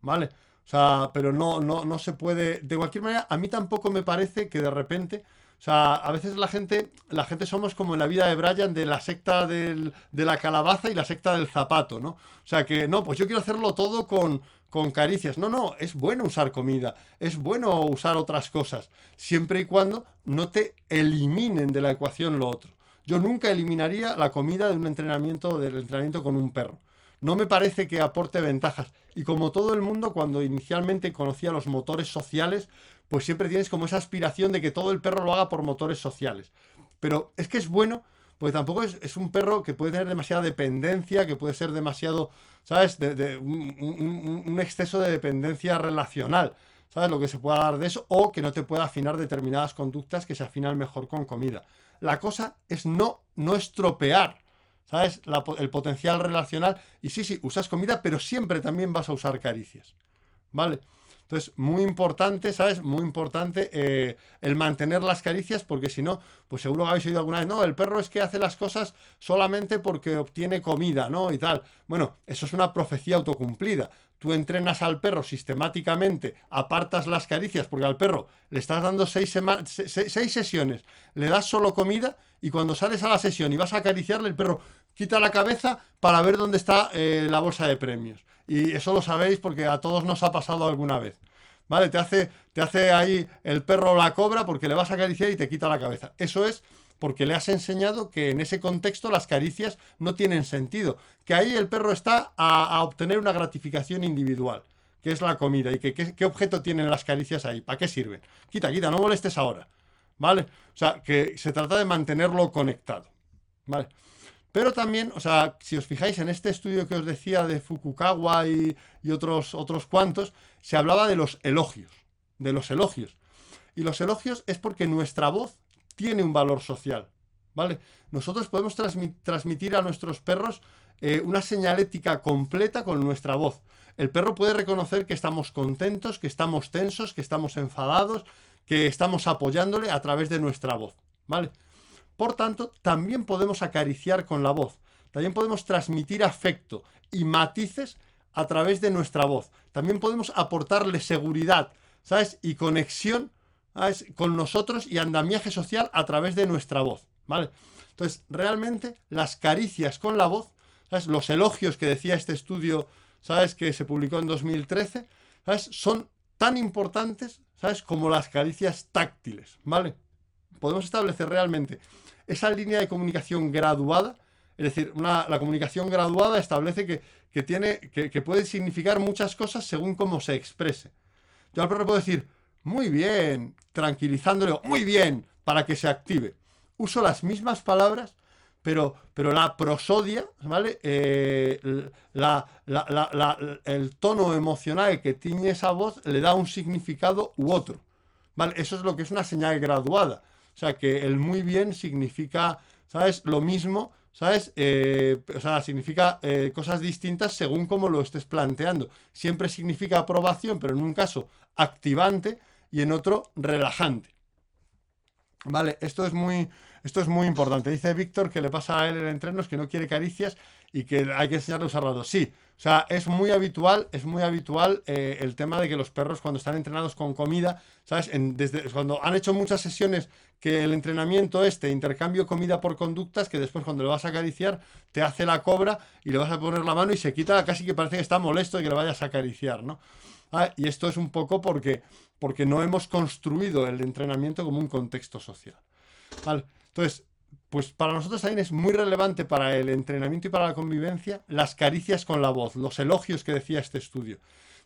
[0.01, 0.29] ¿Vale?
[0.67, 2.59] O sea, pero no, no, no se puede.
[2.59, 5.23] De cualquier manera, a mí tampoco me parece que de repente.
[5.57, 8.73] O sea, a veces la gente, la gente somos como en la vida de Brian
[8.73, 12.09] de la secta de la calabaza y la secta del zapato, ¿no?
[12.09, 15.37] O sea que no, pues yo quiero hacerlo todo con, con caricias.
[15.37, 20.49] No, no, es bueno usar comida, es bueno usar otras cosas, siempre y cuando no
[20.49, 22.71] te eliminen de la ecuación lo otro.
[23.05, 26.77] Yo nunca eliminaría la comida de un entrenamiento, del entrenamiento con un perro.
[27.21, 28.91] No me parece que aporte ventajas.
[29.15, 32.69] Y como todo el mundo, cuando inicialmente conocía los motores sociales,
[33.07, 35.99] pues siempre tienes como esa aspiración de que todo el perro lo haga por motores
[35.99, 36.51] sociales.
[36.99, 38.03] Pero es que es bueno
[38.37, 42.29] porque tampoco es, un perro que puede tener demasiada dependencia, que puede ser demasiado,
[42.63, 42.99] ¿sabes?
[42.99, 46.53] De, un, exceso de dependencia relacional,
[46.89, 47.09] ¿sabes?
[47.09, 50.25] Lo que se pueda dar de eso, o que no te pueda afinar determinadas conductas
[50.25, 51.63] que se afinan mejor con comida.
[51.99, 54.37] La cosa es no, no estropear,
[54.89, 55.21] ¿sabes?
[55.59, 56.81] el potencial relacional.
[57.01, 59.95] Y sí, sí, usas comida, pero siempre también vas a usar caricias,
[60.51, 60.79] ¿vale?
[61.27, 62.81] Entonces, muy importante, ¿sabes?
[62.81, 67.39] Muy importante eh, el mantener las caricias, porque si no, pues seguro habéis oído alguna
[67.39, 71.33] vez, no, el perro es que hace las cosas solamente porque obtiene comida, ¿no?
[71.33, 71.63] Y tal.
[71.85, 73.89] Bueno, eso es una profecía autocumplida.
[74.19, 79.31] Tú entrenas al perro sistemáticamente, apartas las caricias, porque al perro le estás dando seis,
[80.31, 84.29] sesiones, le das solo comida y cuando sales a la sesión y vas a acariciarle,
[84.29, 84.59] el perro
[84.95, 88.25] quita la cabeza para ver dónde está eh, la bolsa de premios.
[88.47, 91.19] Y eso lo sabéis porque a todos nos ha pasado alguna vez.
[91.67, 91.89] ¿Vale?
[91.89, 95.35] Te hace, te hace ahí el perro la cobra porque le vas a acariciar y
[95.35, 96.13] te quita la cabeza.
[96.17, 96.63] Eso es
[96.99, 100.97] porque le has enseñado que en ese contexto las caricias no tienen sentido.
[101.25, 104.63] Que ahí el perro está a, obtener una gratificación individual,
[105.01, 105.71] que es la comida.
[105.71, 107.61] ¿Y que, qué objeto tienen las caricias ahí?
[107.61, 108.21] ¿Para qué sirven?
[108.49, 109.67] Quita, quita, no molestes ahora.
[110.17, 110.41] ¿Vale?
[110.41, 113.05] O sea, que se trata de mantenerlo conectado.
[113.65, 113.87] ¿Vale?
[114.51, 118.47] Pero también, o sea, si os fijáis en este estudio que os decía de Fukukawa
[118.47, 118.75] y,
[119.11, 121.91] otros, otros cuantos, se hablaba de los elogios,
[122.39, 123.17] de los elogios.
[123.75, 125.59] Y los elogios es porque nuestra voz
[125.97, 127.09] tiene un valor social,
[127.55, 127.79] ¿vale?
[128.11, 128.75] Nosotros podemos
[129.23, 130.61] transmitir a nuestros perros
[131.01, 133.61] eh, una señalética completa con nuestra voz.
[133.97, 138.23] El perro puede reconocer que estamos contentos, que estamos tensos, que estamos enfadados,
[138.65, 141.51] que estamos apoyándole a través de nuestra voz, ¿vale?
[142.15, 144.77] Por tanto, también podemos acariciar con la voz,
[145.11, 147.97] también podemos transmitir afecto y matices
[148.33, 149.49] a través de nuestra voz.
[149.71, 151.73] También podemos aportarle seguridad,
[152.03, 152.37] ¿sabes?
[152.43, 153.31] Y conexión
[154.15, 157.49] con nosotros y andamiaje social a través de nuestra voz, ¿vale?
[157.91, 160.51] Entonces, realmente las caricias con la voz,
[160.89, 161.07] ¿sabes?
[161.07, 162.87] Los elogios que decía este estudio,
[163.21, 163.55] ¿sabes?
[163.55, 165.07] Que se publicó en 2013,
[165.45, 165.69] ¿sabes?
[165.71, 167.81] Son tan importantes, ¿sabes?
[167.83, 169.95] Como las caricias táctiles, ¿vale?
[170.59, 171.79] Podemos establecer realmente
[172.25, 174.17] esa línea de comunicación graduada,
[174.57, 176.87] es decir, la comunicación graduada establece
[177.31, 180.91] que, tiene, que, puede significar muchas cosas según cómo se exprese.
[181.53, 182.27] Yo al puedo decir,
[182.67, 186.35] muy bien, tranquilizándole, muy bien, para que se active.
[186.75, 188.13] Uso las mismas palabras,
[188.61, 190.77] pero, pero la prosodia, ¿vale?
[190.83, 191.61] Eh,
[193.63, 197.79] el tono emocional que tiene esa voz le da un significado u otro.
[198.35, 198.53] ¿Vale?
[198.57, 200.21] Eso es lo que es una señal graduada.
[200.53, 203.21] O sea, que el muy bien significa, ¿sabes?
[203.23, 204.51] Lo mismo, ¿sabes?
[204.57, 208.89] Eh, o sea, significa eh, cosas distintas según cómo lo estés planteando.
[209.13, 212.39] Siempre significa aprobación, pero en un caso activante
[212.71, 214.09] y en otro relajante.
[215.45, 216.49] Vale, esto es muy,
[216.83, 217.69] esto es muy importante.
[217.69, 220.37] Dice Víctor que le pasa a él en entrenos que no quiere caricias
[220.73, 222.07] y que hay que enseñarle a usar dos.
[222.07, 225.91] Sí, o sea, es muy habitual, es muy habitual eh, el tema de que los
[225.91, 228.09] perros cuando están entrenados con comida, ¿sabes?
[228.11, 230.09] desde, cuando han hecho muchas sesiones
[230.39, 234.59] que el entrenamiento este, intercambio comida por conductas, que después cuando le vas a acariciar
[234.91, 237.65] te hace la cobra y le vas a poner la mano y se quita, casi
[237.65, 239.79] que parece que está molesto de que le vayas a acariciar, ¿no?
[240.31, 241.83] Ah, y esto es un poco porque,
[242.19, 245.57] porque no hemos construido el entrenamiento como un contexto social.
[246.25, 247.03] Entonces,
[247.49, 251.55] pues para nosotros también es muy relevante para el entrenamiento y para la convivencia las
[251.55, 254.19] caricias con la voz, los elogios que decía este estudio.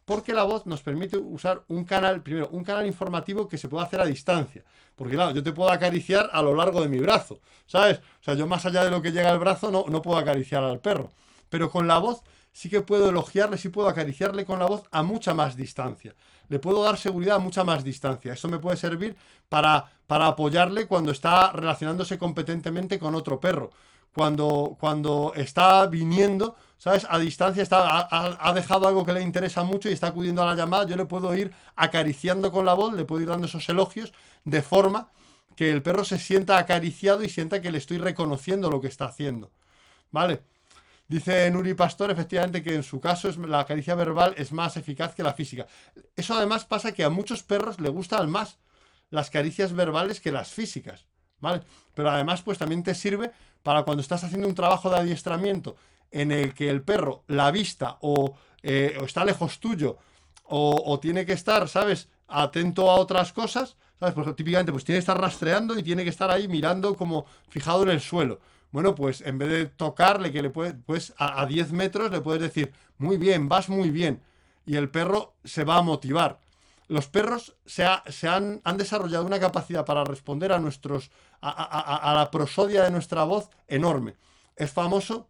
[0.03, 3.85] Porque la voz nos permite usar un canal, primero, un canal informativo que se puede
[3.85, 4.63] hacer a distancia.
[4.95, 7.99] Porque claro, yo te puedo acariciar a lo largo de mi brazo, ¿sabes?
[7.99, 10.63] O sea, yo más allá de lo que llega al brazo no, no puedo acariciar
[10.63, 11.11] al perro.
[11.49, 15.03] Pero con la voz sí que puedo elogiarle, sí puedo acariciarle con la voz a
[15.03, 16.15] mucha más distancia.
[16.51, 18.33] Le puedo dar seguridad a mucha más distancia.
[18.33, 19.15] Eso me puede servir
[19.47, 23.69] para, para apoyarle cuando está relacionándose competentemente con otro perro.
[24.13, 27.07] Cuando, cuando está viniendo, ¿sabes?
[27.09, 30.45] A distancia está, ha, ha, dejado algo que le interesa mucho y está acudiendo a
[30.45, 33.69] la llamada, yo le puedo ir acariciando con la voz, le puedo ir dando esos
[33.69, 34.11] elogios
[34.43, 35.09] de forma
[35.55, 39.05] que el perro se sienta acariciado y sienta que le estoy reconociendo lo que está
[39.05, 39.51] haciendo.
[40.11, 40.43] ¿Vale?
[41.11, 45.13] Dice Nuri Pastor, efectivamente, que en su caso es, la caricia verbal es más eficaz
[45.13, 45.67] que la física.
[46.15, 48.59] Eso además pasa que a muchos perros le gustan más
[49.09, 51.07] las caricias verbales que las físicas,
[51.41, 51.63] ¿vale?
[51.93, 53.29] Pero además, pues también te sirve
[53.61, 55.75] para cuando estás haciendo un trabajo de adiestramiento
[56.11, 58.33] en el que el perro la vista o,
[58.63, 59.97] eh, está lejos tuyo
[60.45, 62.07] o, tiene que estar, ¿sabes?
[62.29, 64.15] Atento a otras cosas, ¿sabes?
[64.15, 67.83] Pues típicamente pues tiene que estar rastreando y tiene que estar ahí mirando como fijado
[67.83, 68.39] en el suelo.
[68.71, 72.41] Bueno, pues en vez de tocarle, que le puedes, pues a, 10 metros le puedes
[72.41, 74.21] decir, muy bien, vas muy bien.
[74.65, 76.39] Y el perro se va a motivar.
[76.87, 81.11] Los perros se, han, desarrollado una capacidad para responder a, nuestros,
[81.41, 84.15] a, la prosodia de nuestra voz enorme.
[84.55, 85.29] Es famoso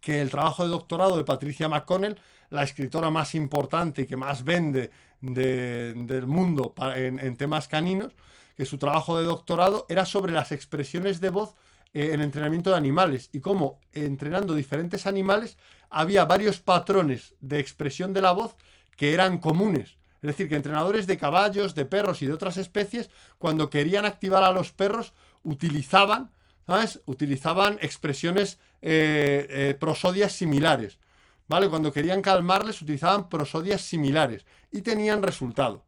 [0.00, 2.18] que el trabajo de doctorado de Patricia McConnell,
[2.50, 4.90] la escritora más importante y que más vende
[5.20, 8.12] del mundo en temas caninos,
[8.56, 11.54] que su trabajo de doctorado era sobre las expresiones de voz
[11.94, 15.56] eh, en entrenamiento de animales y cómo entrenando diferentes animales
[15.90, 18.56] había varios patrones de expresión de la voz
[18.96, 19.98] que eran comunes.
[20.20, 23.08] Es decir, que entrenadores de caballos, de perros y de otras especies,
[23.38, 25.12] cuando querían activar a los perros,
[25.44, 26.32] utilizaban,
[26.66, 27.00] ¿sabes?
[27.06, 30.98] Utilizaban expresiones eh, eh, prosodias similares.
[31.46, 31.70] ¿Vale?
[31.70, 35.86] Cuando querían calmarles, utilizaban prosodias similares y tenían resultado.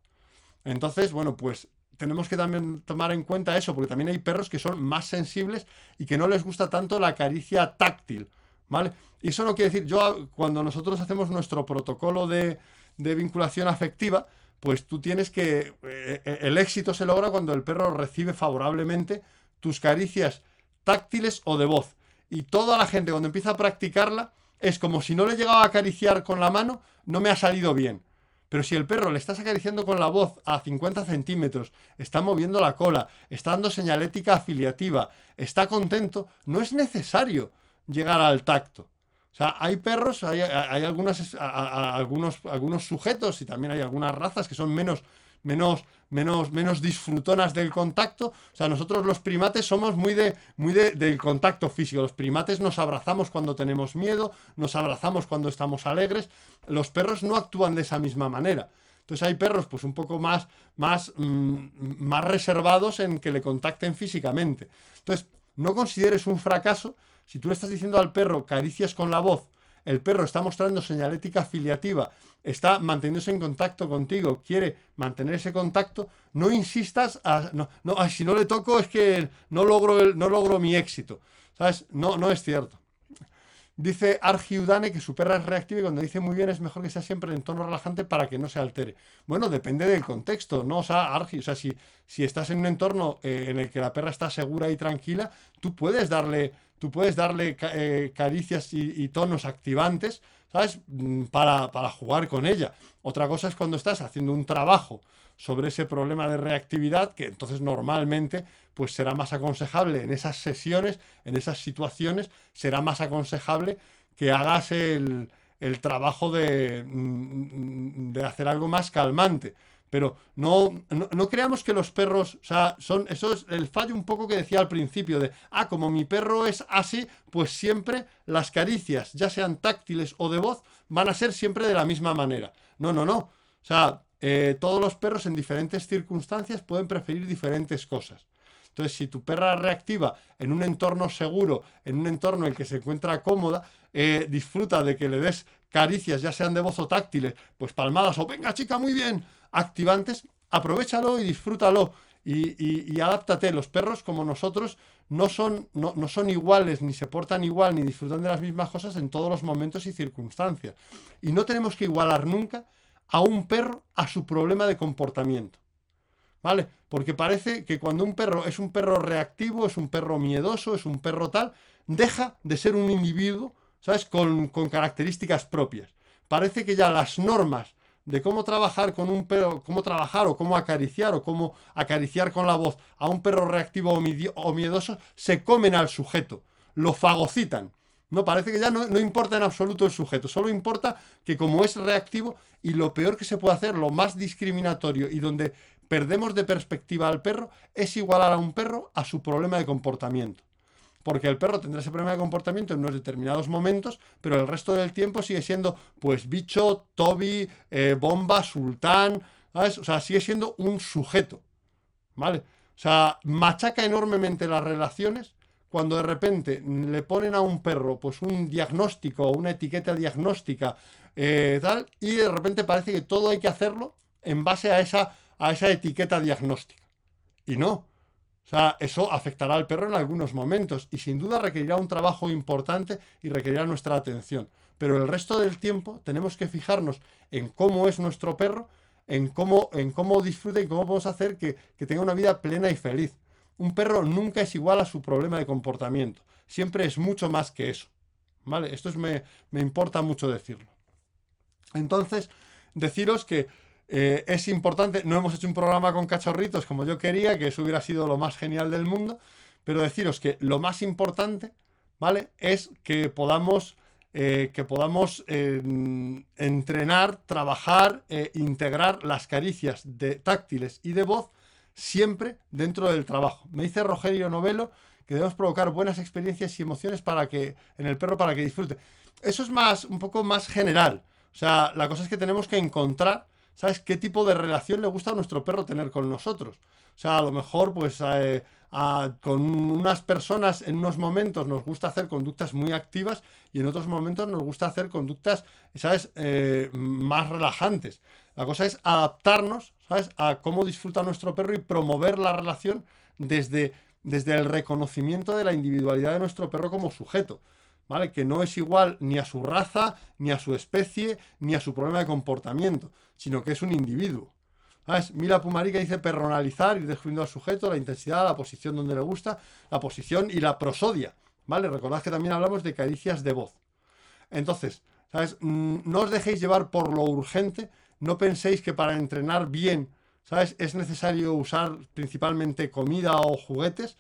[0.64, 1.68] Entonces, bueno, pues
[2.00, 5.66] tenemos que también tomar en cuenta eso, porque también hay perros que son más sensibles
[5.98, 8.26] y que no les gusta tanto la caricia táctil,
[8.70, 8.92] ¿vale?
[9.20, 12.58] Y eso no quiere decir, yo cuando nosotros hacemos nuestro protocolo de,
[12.96, 14.26] vinculación afectiva,
[14.60, 19.20] pues tú tienes que, eh, el éxito se logra cuando el perro recibe favorablemente
[19.60, 20.40] tus caricias
[20.84, 21.96] táctiles o de voz.
[22.30, 25.66] Y toda la gente cuando empieza a practicarla es como si no le llegaba a
[25.66, 28.00] acariciar con la mano, no me ha salido bien.
[28.50, 32.60] Pero si el perro le estás acariciando con la voz a 50 centímetros, está moviendo
[32.60, 37.52] la cola, está dando señalética afiliativa, está contento, no es necesario
[37.86, 38.88] llegar al tacto.
[39.32, 41.36] O sea, hay perros, hay, algunos,
[42.44, 45.04] algunos sujetos y también hay algunas razas que son menos
[45.42, 48.26] menos, menos, menos disfrutonas del contacto.
[48.28, 52.02] O sea, nosotros los primates somos muy, de, muy de, del contacto físico.
[52.02, 56.28] Los primates nos abrazamos cuando tenemos miedo, nos abrazamos cuando estamos alegres.
[56.66, 58.68] Los perros no actúan de esa misma manera.
[59.00, 61.58] Entonces hay perros pues un poco más, más, mm,
[61.98, 64.68] más reservados en que le contacten físicamente.
[64.98, 65.26] Entonces,
[65.56, 66.94] no consideres un fracaso
[67.26, 69.46] si tú le estás diciendo al perro caricias con la voz,
[69.90, 72.10] el perro está mostrando señalética afiliativa
[72.42, 77.68] está manteniéndose en contacto contigo, quiere mantener ese contacto, no insistas, a, no,
[78.08, 81.20] si no le toco es que no logro, el, no logro mi éxito.
[81.56, 81.84] ¿Sabes?
[81.90, 82.78] No, no es cierto.
[83.76, 86.82] Dice Argi Udane que su perra es reactiva y cuando dice muy bien es mejor
[86.82, 88.94] que sea siempre en entorno relajante para que no se altere.
[89.26, 90.78] Bueno, depende del contexto, ¿no?
[90.78, 91.72] O sea, Argi, o sea, si,
[92.06, 95.30] si estás en un entorno eh, en el que la perra está segura y tranquila,
[95.60, 100.80] tú puedes darle, tú puedes darle eh, caricias y, tonos activantes, ¿sabes?
[100.88, 102.72] Mm, para, para jugar con ella.
[103.02, 105.00] Otra cosa es cuando estás haciendo un trabajo
[105.36, 110.98] sobre ese problema de reactividad, que entonces normalmente pues será más aconsejable en esas sesiones,
[111.24, 113.78] en esas situaciones, será más aconsejable
[114.16, 115.28] que hagas el,
[115.82, 119.54] trabajo de, mm, de, hacer algo más calmante.
[119.90, 124.04] Pero no, no, creamos que los perros, o sea, son, eso es el fallo un
[124.04, 128.52] poco que decía al principio de, ah, como mi perro es así, pues siempre las
[128.52, 132.52] caricias, ya sean táctiles o de voz, van a ser siempre de la misma manera.
[132.78, 133.18] No, no, no.
[133.18, 138.26] O sea, eh, todos los perros en diferentes circunstancias pueden preferir diferentes cosas.
[138.68, 142.64] Entonces, si tu perra reactiva en un entorno seguro, en un entorno en el que
[142.64, 146.86] se encuentra cómoda, eh, disfruta de que le des caricias, ya sean de voz o
[146.86, 151.92] táctiles, pues palmadas o venga chica, muy bien, activantes, aprovechalo y disfrútalo.
[152.22, 153.50] Y, y, adáptate.
[153.50, 154.76] Los perros, como nosotros,
[155.08, 158.68] no son, no, no son iguales, ni se portan igual, ni disfrutan de las mismas
[158.68, 160.74] cosas en todos los momentos y circunstancias.
[161.22, 162.66] Y no tenemos que igualar nunca
[163.08, 165.58] a un perro a su problema de comportamiento.
[166.42, 166.68] ¿Vale?
[166.88, 170.86] Porque parece que cuando un perro es un perro reactivo, es un perro miedoso, es
[170.86, 171.52] un perro tal,
[171.86, 174.06] deja de ser un individuo, ¿sabes?
[174.06, 175.94] Con, características propias.
[176.28, 177.74] Parece que ya las normas
[178.04, 182.46] de cómo trabajar con un perro, cómo trabajar o cómo acariciar o cómo acariciar con
[182.46, 186.42] la voz a un perro reactivo o miedoso se comen al sujeto,
[186.74, 187.72] lo fagocitan.
[188.10, 191.76] No, parece que ya no, importa en absoluto el sujeto, solo importa que como es
[191.76, 195.52] reactivo y lo peor que se puede hacer, lo más discriminatorio y donde
[195.86, 200.42] perdemos de perspectiva al perro, es igualar a un perro a su problema de comportamiento.
[201.02, 204.74] Porque el perro tendrá ese problema de comportamiento en unos determinados momentos, pero el resto
[204.74, 209.22] del tiempo sigue siendo, pues, bicho, Toby, eh, bomba, sultán,
[209.52, 209.78] ¿sabes?
[209.78, 211.40] O sea, sigue siendo un sujeto,
[212.16, 212.38] ¿vale?
[212.38, 215.34] O sea, machaca enormemente las relaciones
[215.70, 220.76] cuando de repente le ponen a un perro pues un diagnóstico o una etiqueta diagnóstica
[221.14, 225.16] eh, tal y de repente parece que todo hay que hacerlo en base a esa,
[225.38, 226.84] a esa etiqueta diagnóstica.
[227.46, 227.89] Y no.
[228.44, 232.30] O sea, eso afectará al perro en algunos momentos y sin duda requerirá un trabajo
[232.30, 234.48] importante y requerirá nuestra atención.
[234.76, 238.68] Pero el resto del tiempo tenemos que fijarnos en cómo es nuestro perro,
[239.06, 242.70] en cómo, en cómo disfruta y cómo podemos hacer que, que tenga una vida plena
[242.70, 243.14] y feliz.
[243.58, 246.22] Un perro nunca es igual a su problema de comportamiento.
[246.46, 247.88] Siempre es mucho más que eso.
[248.44, 248.74] ¿Vale?
[248.74, 249.22] Esto es, me,
[249.52, 250.68] importa mucho decirlo.
[251.74, 252.30] Entonces,
[252.74, 253.48] deciros que
[253.90, 257.62] eh, es importante, no hemos hecho un programa con cachorritos como yo quería, que eso
[257.62, 259.18] hubiera sido lo más genial del mundo,
[259.64, 261.52] pero deciros que lo más importante,
[261.98, 262.30] ¿vale?
[262.38, 263.76] Es que podamos,
[264.14, 265.60] eh, que podamos eh,
[266.36, 271.30] entrenar, trabajar, integrar las caricias de táctiles y de voz
[271.74, 273.48] siempre dentro del trabajo.
[273.50, 274.70] Me dice Rogelio Novelo
[275.10, 278.76] que debemos provocar buenas experiencias y emociones para que en el perro para que disfrute.
[279.22, 281.02] Eso es más un poco más general.
[281.32, 283.80] O sea, la cosa es que tenemos que encontrar, ¿sabes?
[283.80, 286.56] qué tipo de relación le gusta a nuestro perro tener con nosotros.
[286.96, 288.42] O sea, a lo mejor pues eh,
[289.20, 293.22] con unas personas en unos momentos nos gusta hacer conductas muy activas
[293.52, 295.44] y en otros momentos nos gusta hacer conductas,
[295.74, 296.10] ¿sabes?
[296.14, 298.00] Eh, más relajantes.
[298.36, 300.10] La cosa es adaptarnos, ¿sabes?
[300.16, 302.84] A cómo disfruta nuestro perro y promover la relación
[303.18, 303.72] desde,
[304.02, 307.40] desde el reconocimiento de la individualidad de nuestro perro como sujeto.
[307.90, 308.12] ¿Vale?
[308.12, 311.74] Que no es igual ni a su raza, ni a su especie, ni a su
[311.74, 314.32] problema de comportamiento, sino que es un individuo.
[314.86, 315.12] ¿Sabes?
[315.12, 319.40] Mira Pumarica dice personalizar, ir descubriendo al sujeto, la intensidad, la posición donde le gusta,
[319.72, 321.16] la posición y la prosodia.
[321.46, 321.68] ¿Vale?
[321.68, 323.56] Recordad que también hablamos de caricias de voz.
[324.30, 325.36] Entonces, ¿sabes?
[325.40, 329.88] Mm, no os dejéis llevar por lo urgente, no penséis que para entrenar bien,
[330.22, 330.54] ¿sabes?
[330.58, 333.96] Es necesario usar principalmente comida o juguetes,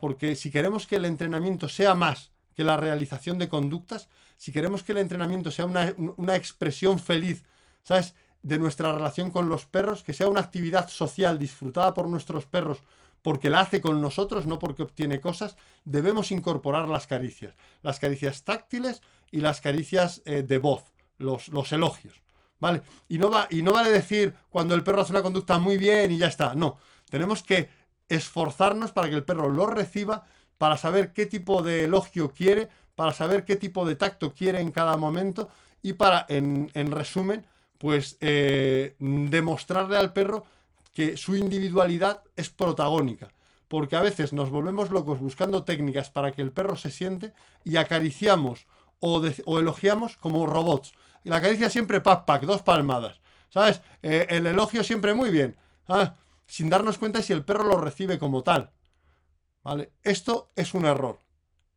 [0.00, 4.82] porque si queremos que el entrenamiento sea más que la realización de conductas, si queremos
[4.82, 7.44] que el entrenamiento sea una, una expresión feliz,
[7.82, 8.14] ¿sabes?
[8.42, 12.82] De nuestra relación con los perros, que sea una actividad social disfrutada por nuestros perros
[13.22, 17.54] porque la hace con nosotros, no porque obtiene cosas, debemos incorporar las caricias.
[17.82, 19.00] Las caricias táctiles
[19.30, 22.20] y las caricias eh, de voz, los, los elogios.
[22.58, 22.82] ¿Vale?
[23.08, 26.12] Y no, va, y no vale decir cuando el perro hace una conducta muy bien
[26.12, 26.54] y ya está.
[26.54, 26.78] No,
[27.10, 27.68] tenemos que
[28.08, 30.24] esforzarnos para que el perro lo reciba,
[30.62, 34.70] para saber qué tipo de elogio quiere, para saber qué tipo de tacto quiere en
[34.70, 35.48] cada momento
[35.82, 37.44] y para, en, resumen,
[37.78, 40.44] pues eh, demostrarle al perro
[40.94, 43.32] que su individualidad es protagónica.
[43.66, 47.32] Porque a veces nos volvemos locos buscando técnicas para que el perro se siente
[47.64, 48.68] y acariciamos
[49.00, 49.20] o,
[49.58, 50.92] elogiamos como robots.
[51.24, 53.20] La caricia siempre pac, dos palmadas.
[53.50, 53.80] ¿Sabes?
[54.04, 55.56] Eh, el elogio siempre muy bien.
[55.88, 56.10] ¿sabes?
[56.46, 58.70] Sin darnos cuenta si el perro lo recibe como tal.
[59.64, 59.92] ¿Vale?
[60.02, 61.18] Esto es un error.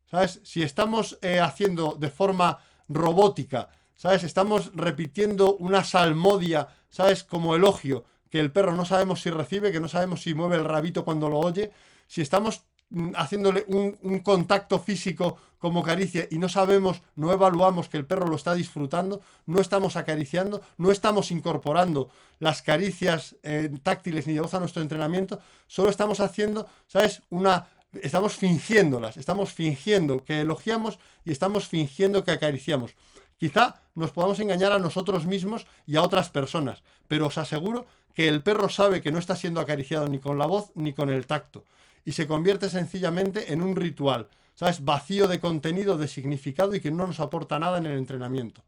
[0.09, 0.39] ¿Sabes?
[0.43, 4.23] Si estamos eh, haciendo de forma robótica, ¿sabes?
[4.23, 7.23] Estamos repitiendo una salmodia, ¿sabes?
[7.23, 10.65] Como elogio, que el perro no sabemos si recibe, que no sabemos si mueve el
[10.65, 11.71] rabito cuando lo oye.
[12.07, 17.97] Si estamos mm, haciéndole un, contacto físico como caricia y no sabemos, no evaluamos que
[17.97, 22.09] el perro lo está disfrutando, no estamos acariciando, no estamos incorporando
[22.39, 27.23] las caricias eh, táctiles ni de voz a nuestro entrenamiento, solo estamos haciendo, ¿sabes?
[27.29, 27.67] Una
[28.01, 32.95] estamos fingiéndolas, estamos fingiendo que elogiamos y estamos fingiendo que acariciamos.
[33.37, 38.27] Quizá nos podamos engañar a nosotros mismos y a otras personas, pero os aseguro que
[38.27, 41.27] el perro sabe que no está siendo acariciado ni con la voz ni con el
[41.27, 41.65] tacto
[42.05, 44.83] y se convierte sencillamente en un ritual, ¿sabes?
[44.85, 48.63] Vacío de contenido, de significado y que no nos aporta nada en el entrenamiento.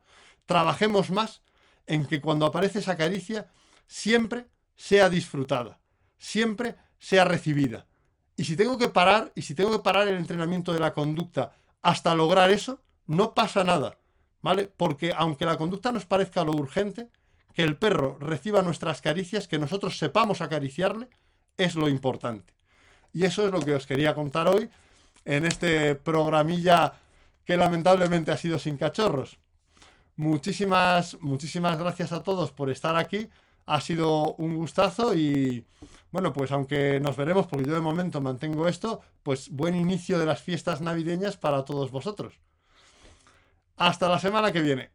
[0.45, 1.41] Trabajemos más
[1.85, 3.47] en que cuando aparece esa caricia
[3.87, 5.79] siempre sea disfrutada,
[6.17, 7.86] siempre sea recibida.
[8.37, 11.51] Y si tengo que parar, y si tengo que parar el entrenamiento de la conducta
[11.81, 13.97] hasta lograr eso, no pasa nada,
[14.41, 14.71] ¿vale?
[14.77, 17.09] Porque aunque la conducta nos parezca lo urgente,
[17.53, 21.09] que el perro reciba nuestras caricias, que nosotros sepamos acariciarle,
[21.57, 22.53] es lo importante.
[23.11, 24.69] Y eso es lo que os quería contar hoy
[25.25, 26.93] en este programilla
[27.43, 29.39] que lamentablemente ha sido sin cachorros.
[30.15, 33.27] Muchísimas, muchísimas gracias a todos por estar aquí.
[33.65, 35.65] Ha sido un gustazo y
[36.11, 40.25] bueno, pues aunque nos veremos, porque yo de momento mantengo esto, pues buen inicio de
[40.25, 42.39] las fiestas navideñas para todos vosotros.
[43.75, 44.91] Hasta la semana que viene.